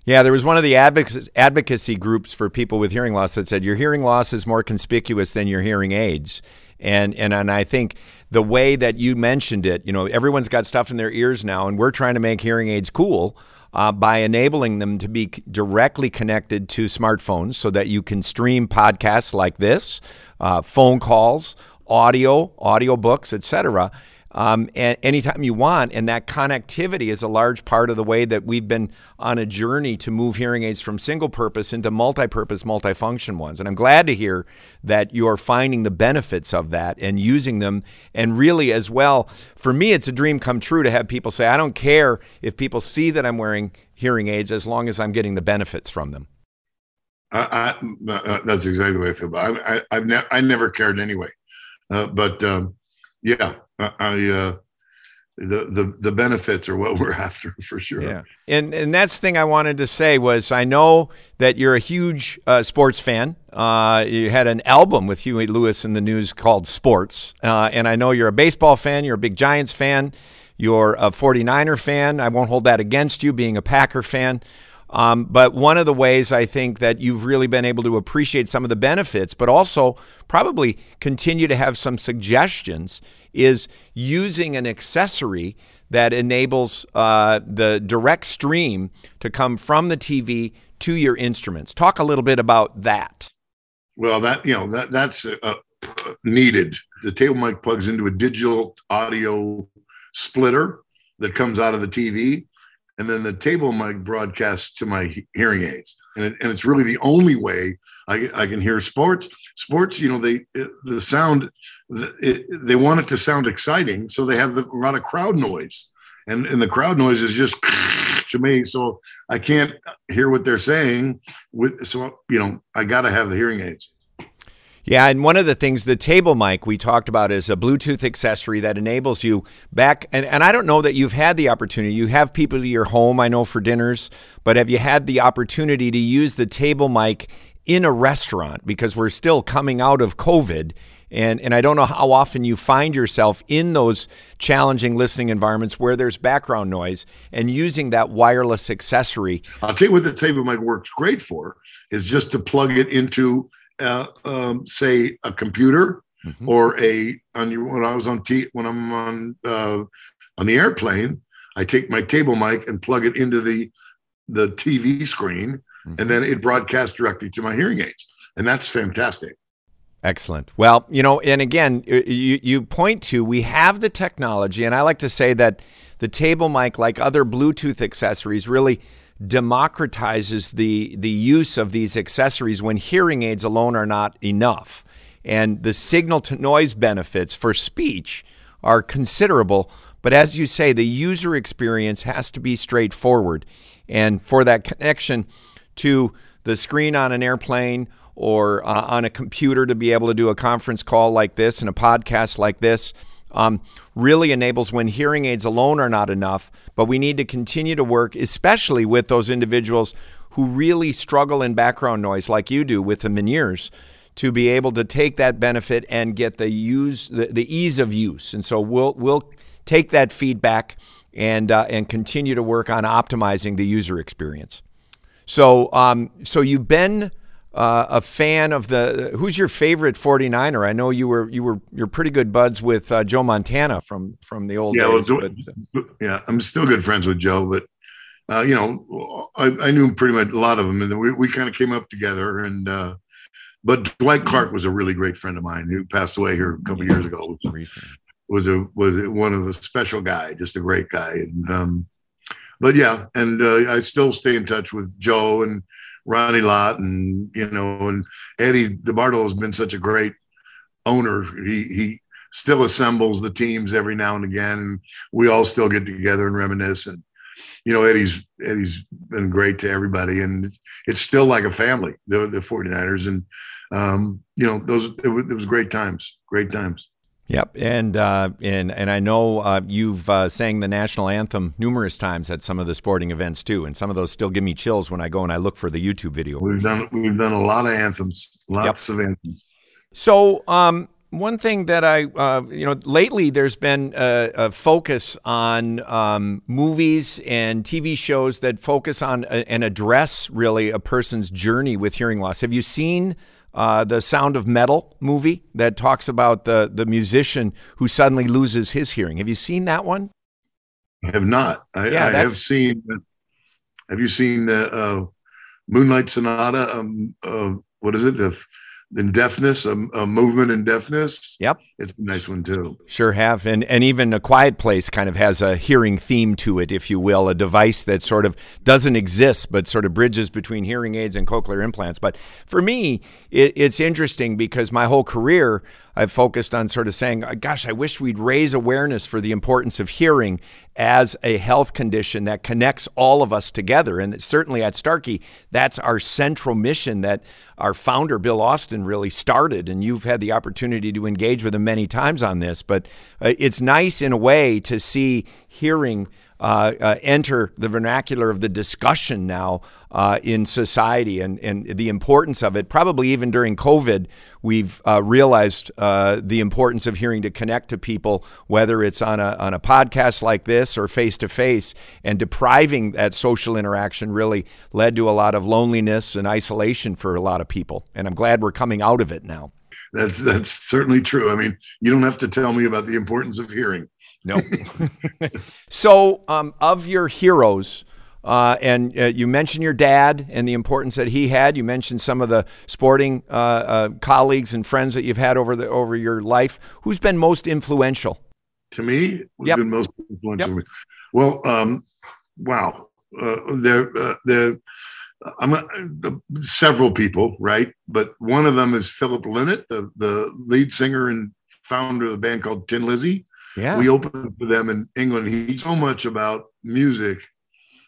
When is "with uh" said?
232.62-233.04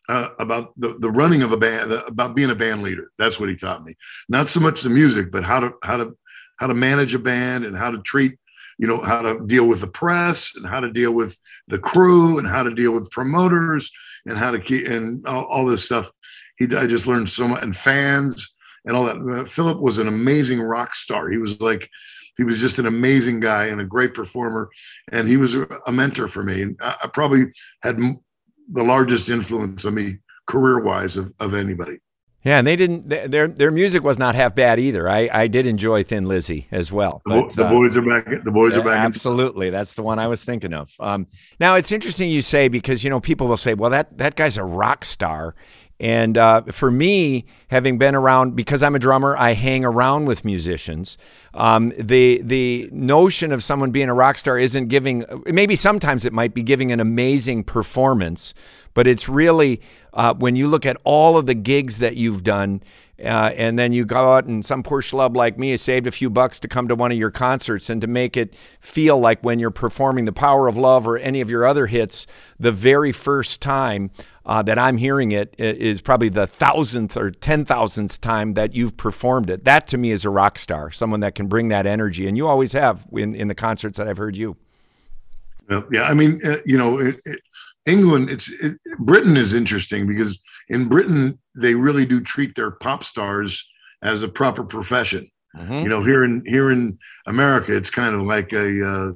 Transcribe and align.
uh, 0.10 0.30
about 0.40 0.74
the, 0.78 0.98
the 0.98 1.12
running 1.12 1.44
of 1.44 1.52
a 1.52 1.58
band, 1.58 1.92
about 1.92 2.36
being 2.36 2.50
a 2.50 2.56
band 2.56 2.82
leader. 2.82 3.12
That's 3.20 3.40
what 3.40 3.50
he 3.50 3.56
taught 3.56 3.84
me. 3.84 3.96
Not 4.28 4.50
so 4.50 4.60
much 4.60 4.82
the 4.82 4.90
music, 4.90 5.32
but 5.32 5.44
how 5.44 5.60
to 5.60 5.74
how 5.84 5.98
to 5.98 6.18
how 6.58 6.68
to 6.68 6.74
manage 6.74 7.14
a 7.14 7.20
band 7.20 7.66
and 7.66 7.78
how 7.78 7.92
to 7.92 8.02
treat, 8.02 8.38
you 8.80 8.88
know, 8.88 9.02
how 9.02 9.22
to 9.22 9.40
deal 9.46 9.66
with 9.66 9.82
the 9.82 9.88
press 9.88 10.52
and 10.56 10.66
how 10.66 10.80
to 10.80 10.92
deal 10.92 11.12
with 11.12 11.40
the 11.68 11.78
crew 11.78 12.40
and 12.40 12.48
how 12.48 12.64
to 12.64 12.72
deal 12.72 12.92
with 12.92 13.12
promoters 13.12 13.92
and 14.26 14.38
how 14.38 14.52
to 14.52 14.60
keep 14.60 14.88
and 14.88 15.26
all, 15.28 15.46
all 15.46 15.66
this 15.68 15.86
stuff. 15.86 16.12
He 16.60 16.66
I 16.76 16.86
just 16.86 17.08
learned 17.08 17.30
so 17.30 17.48
much 17.48 17.64
and 17.64 17.76
fans 17.76 18.52
and 18.86 18.96
all 18.96 19.06
that. 19.06 19.18
Uh, 19.18 19.46
Philip 19.46 19.80
was 19.80 19.98
an 19.98 20.08
amazing 20.08 20.62
rock 20.62 20.94
star. 20.94 21.30
He 21.30 21.38
was 21.38 21.60
like 21.60 21.90
he 22.38 22.44
was 22.44 22.60
just 22.60 22.80
an 22.80 22.86
amazing 22.86 23.40
guy 23.40 23.66
and 23.66 23.82
a 23.82 23.86
great 23.86 24.14
performer, 24.14 24.70
and 25.12 25.28
he 25.28 25.38
was 25.38 25.56
a 25.56 25.92
mentor 25.92 26.28
for 26.28 26.44
me. 26.44 26.62
And 26.62 26.78
I, 26.82 27.10
probably 27.14 27.48
had 27.82 27.98
the 27.98 28.84
largest 28.84 29.30
influence 29.30 29.84
on 29.86 29.96
me 29.96 30.20
career 30.46 30.80
wise 30.80 31.18
of, 31.18 31.34
of 31.40 31.54
anybody. 31.54 32.00
Yeah, 32.44 32.60
and 32.60 32.66
they 32.66 32.78
didn't. 32.78 33.10
Their 33.10 33.50
their 33.50 33.72
music 33.72 34.02
was 34.02 34.18
not 34.18 34.34
half 34.34 34.56
bad 34.56 34.80
either. 34.80 35.10
I, 35.10 35.30
I 35.32 35.48
did 35.48 35.68
enjoy 35.68 36.04
Thin 36.04 36.26
Lizzy 36.26 36.68
as 36.72 36.90
well. 36.90 37.22
But, 37.26 37.50
the, 37.50 37.66
boys 37.66 37.98
uh, 37.98 38.00
are 38.00 38.22
back. 38.22 38.44
The 38.46 38.52
boys 38.52 38.78
are 38.78 38.82
back. 38.82 39.06
Absolutely, 39.06 39.70
that's 39.70 39.96
the 39.96 40.04
one 40.04 40.20
I 40.20 40.28
was 40.28 40.46
thinking 40.46 40.74
of. 40.74 40.90
Um, 41.02 41.28
now 41.60 41.76
it's 41.76 41.92
interesting 41.92 42.32
you 42.32 42.42
say 42.42 42.70
because 42.70 43.04
you 43.04 43.10
know 43.10 43.20
people 43.20 43.48
will 43.48 43.58
say, 43.58 43.74
well 43.74 43.90
that 43.90 44.18
that 44.20 44.36
guy's 44.36 44.56
a 44.56 44.64
rock 44.64 45.04
star, 45.04 45.54
and 46.00 46.38
uh, 46.38 46.62
for 46.64 46.90
me, 46.90 47.46
having 47.68 47.98
been 47.98 48.16
around, 48.16 48.56
because 48.56 48.82
I'm 48.84 48.96
a 48.96 49.00
drummer, 49.00 49.36
I 49.36 49.54
hang 49.54 49.84
around 49.84 50.28
with 50.28 50.46
musicians. 50.46 51.18
Um, 51.54 51.92
the 51.98 52.42
the 52.42 52.90
notion 52.92 53.52
of 53.52 53.64
someone 53.64 53.92
being 53.92 54.08
a 54.08 54.14
rock 54.14 54.38
star 54.38 54.58
isn't 54.58 54.88
giving. 54.88 55.26
Maybe 55.46 55.76
sometimes 55.76 56.24
it 56.24 56.32
might 56.32 56.54
be 56.54 56.64
giving 56.64 56.92
an 56.94 57.02
amazing 57.02 57.66
performance, 57.66 58.54
but 58.94 59.08
it's 59.08 59.28
really 59.28 59.82
uh, 60.14 60.34
when 60.36 60.56
you 60.56 60.70
look 60.70 60.86
at 60.86 60.96
all 61.04 61.38
of 61.38 61.48
the 61.48 61.56
gigs 61.56 61.98
that 61.98 62.16
you've 62.16 62.44
done. 62.44 62.82
Uh, 63.24 63.52
and 63.56 63.78
then 63.78 63.92
you 63.92 64.06
go 64.06 64.34
out 64.34 64.46
and 64.46 64.66
some 64.66 64.82
poor 64.82 65.02
schlub 65.02 65.36
like 65.36 65.58
me 65.60 65.72
has 65.72 65.82
saved 65.82 66.08
a 66.08 66.12
few 66.12 66.30
bucks 66.30 66.60
to 66.60 66.68
come 66.68 66.88
to 66.88 66.96
one 66.96 67.12
of 67.12 67.18
your 67.18 67.32
concerts 67.32 67.90
and 67.90 68.00
to 68.00 68.08
make 68.08 68.38
it 68.38 68.56
feel 68.80 69.20
like 69.20 69.44
when 69.44 69.60
you're 69.60 69.72
performing 69.72 70.26
the 70.26 70.32
power 70.32 70.68
of 70.68 70.78
love 70.78 71.06
or 71.06 71.18
any 71.18 71.42
of 71.42 71.50
your 71.50 71.66
other 71.66 71.88
hits 71.88 72.26
the 72.60 72.72
very 72.72 73.12
first 73.12 73.62
time 73.62 74.10
uh, 74.46 74.64
that 74.64 74.80
I'm 74.80 74.98
hearing 74.98 75.32
it 75.32 75.54
is 75.60 76.02
probably 76.02 76.30
the 76.30 76.48
thousandth 76.48 77.16
or 77.16 77.30
ten 77.30 77.66
thousandth 77.66 78.20
time 78.20 78.56
that 78.56 78.74
you've 78.74 78.98
performed 78.98 79.50
it. 79.50 79.64
That 79.64 79.86
to 79.88 79.98
me 79.98 80.12
is 80.12 80.26
a 80.26 80.30
rock 80.30 80.58
star, 80.58 80.90
someone 80.90 81.20
that 81.20 81.36
can 81.36 81.48
bring 81.48 81.68
that 81.70 81.86
energy, 81.86 82.28
and 82.28 82.36
you 82.36 82.48
always 82.48 82.74
have 82.74 83.06
in, 83.12 83.36
in 83.36 83.48
the 83.48 83.56
concerts 83.56 83.98
that 84.00 84.08
I've 84.08 84.18
heard 84.18 84.36
you. 84.36 84.58
yeah, 85.92 86.04
I 86.04 86.16
mean, 86.16 86.42
uh, 86.44 86.58
you 86.66 86.78
know, 86.80 86.98
it, 86.98 87.20
it, 87.26 87.40
England, 87.90 88.30
it's 88.30 88.50
it, 88.50 88.78
Britain 89.00 89.38
is 89.38 89.54
interesting 89.54 90.08
because 90.08 90.40
in 90.70 90.88
Britain 90.88 91.40
they 91.56 91.76
really 91.76 92.06
do 92.06 92.22
treat 92.22 92.56
their 92.56 92.72
pop 92.72 93.04
stars 93.04 93.68
as 94.02 94.24
a 94.24 94.28
proper 94.28 94.64
profession. 94.64 95.30
Mm-hmm. 95.56 95.74
You 95.74 95.90
know, 95.90 96.04
here 96.04 96.24
in 96.24 96.44
here 96.46 96.72
in 96.72 97.00
America, 97.26 97.76
it's 97.76 97.90
kind 97.90 98.16
of 98.16 98.22
like 98.22 98.54
a 98.54 98.88
uh, 98.88 99.12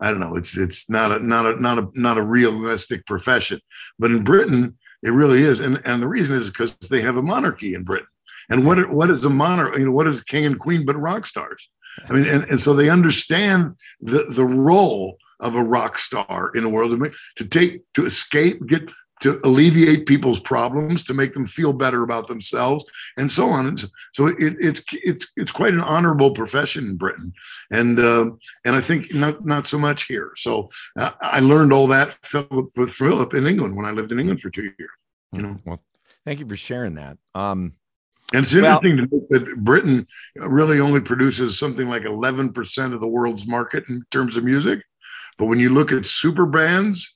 I 0.00 0.10
don't 0.10 0.20
know. 0.20 0.36
It's 0.36 0.56
it's 0.56 0.88
not 0.88 1.12
a 1.12 1.24
not 1.24 1.46
a 1.46 1.60
not 1.60 1.78
a 1.78 1.88
not 1.94 2.18
a 2.18 2.22
realistic 2.22 3.06
profession. 3.06 3.60
But 3.98 4.10
in 4.10 4.24
Britain, 4.24 4.78
it 5.02 5.10
really 5.10 5.44
is, 5.44 5.60
and 5.60 5.80
and 5.84 6.02
the 6.02 6.08
reason 6.08 6.36
is 6.36 6.50
because 6.50 6.74
they 6.90 7.02
have 7.02 7.16
a 7.16 7.22
monarchy 7.22 7.74
in 7.74 7.84
Britain. 7.84 8.08
And 8.48 8.66
what 8.66 8.90
what 8.90 9.10
is 9.10 9.24
a 9.24 9.30
monarch? 9.30 9.76
You 9.76 9.86
know, 9.86 9.92
what 9.92 10.06
is 10.06 10.22
king 10.22 10.46
and 10.46 10.58
queen 10.58 10.84
but 10.84 10.96
rock 10.96 11.26
stars? 11.26 11.68
I 12.08 12.12
mean, 12.12 12.26
and, 12.28 12.44
and 12.44 12.60
so 12.60 12.74
they 12.74 12.90
understand 12.90 13.76
the 14.00 14.24
the 14.28 14.44
role 14.44 15.16
of 15.44 15.54
a 15.54 15.62
rock 15.62 15.98
star 15.98 16.50
in 16.54 16.64
the 16.64 16.68
world 16.68 16.98
to 17.36 17.44
take 17.44 17.82
to 17.92 18.06
escape, 18.06 18.66
get 18.66 18.90
to 19.20 19.40
alleviate 19.44 20.06
people's 20.06 20.40
problems, 20.40 21.04
to 21.04 21.14
make 21.14 21.32
them 21.32 21.46
feel 21.46 21.72
better 21.72 22.02
about 22.02 22.26
themselves, 22.26 22.84
and 23.16 23.30
so 23.30 23.48
on. 23.48 23.68
And 23.68 23.78
so 24.12 24.26
it, 24.26 24.36
it's 24.38 24.82
it's 24.92 25.30
it's 25.36 25.52
quite 25.52 25.74
an 25.74 25.80
honorable 25.80 26.32
profession 26.32 26.84
in 26.84 26.96
Britain, 26.96 27.32
and 27.70 27.98
uh, 27.98 28.30
and 28.64 28.74
I 28.74 28.80
think 28.80 29.14
not 29.14 29.44
not 29.44 29.66
so 29.66 29.78
much 29.78 30.04
here. 30.04 30.32
So 30.36 30.70
uh, 30.98 31.12
I 31.20 31.40
learned 31.40 31.72
all 31.72 31.86
that 31.88 32.18
with 32.76 32.90
Philip 32.90 33.34
in 33.34 33.46
England 33.46 33.76
when 33.76 33.86
I 33.86 33.92
lived 33.92 34.10
in 34.10 34.18
England 34.18 34.40
for 34.40 34.50
two 34.50 34.72
years. 34.78 34.90
You 35.32 35.42
know. 35.42 35.56
Well, 35.64 35.80
thank 36.24 36.40
you 36.40 36.48
for 36.48 36.56
sharing 36.56 36.94
that. 36.96 37.18
Um, 37.34 37.74
and 38.32 38.44
it's 38.44 38.54
interesting 38.54 38.96
well, 38.96 39.06
to 39.06 39.16
note 39.16 39.28
that 39.30 39.56
Britain 39.58 40.06
really 40.34 40.80
only 40.80 41.00
produces 41.00 41.58
something 41.58 41.88
like 41.88 42.02
11% 42.02 42.94
of 42.94 43.00
the 43.00 43.06
world's 43.06 43.46
market 43.46 43.84
in 43.88 44.02
terms 44.10 44.36
of 44.36 44.44
music. 44.44 44.80
But 45.38 45.46
when 45.46 45.58
you 45.58 45.72
look 45.72 45.92
at 45.92 46.06
super 46.06 46.46
bands, 46.46 47.14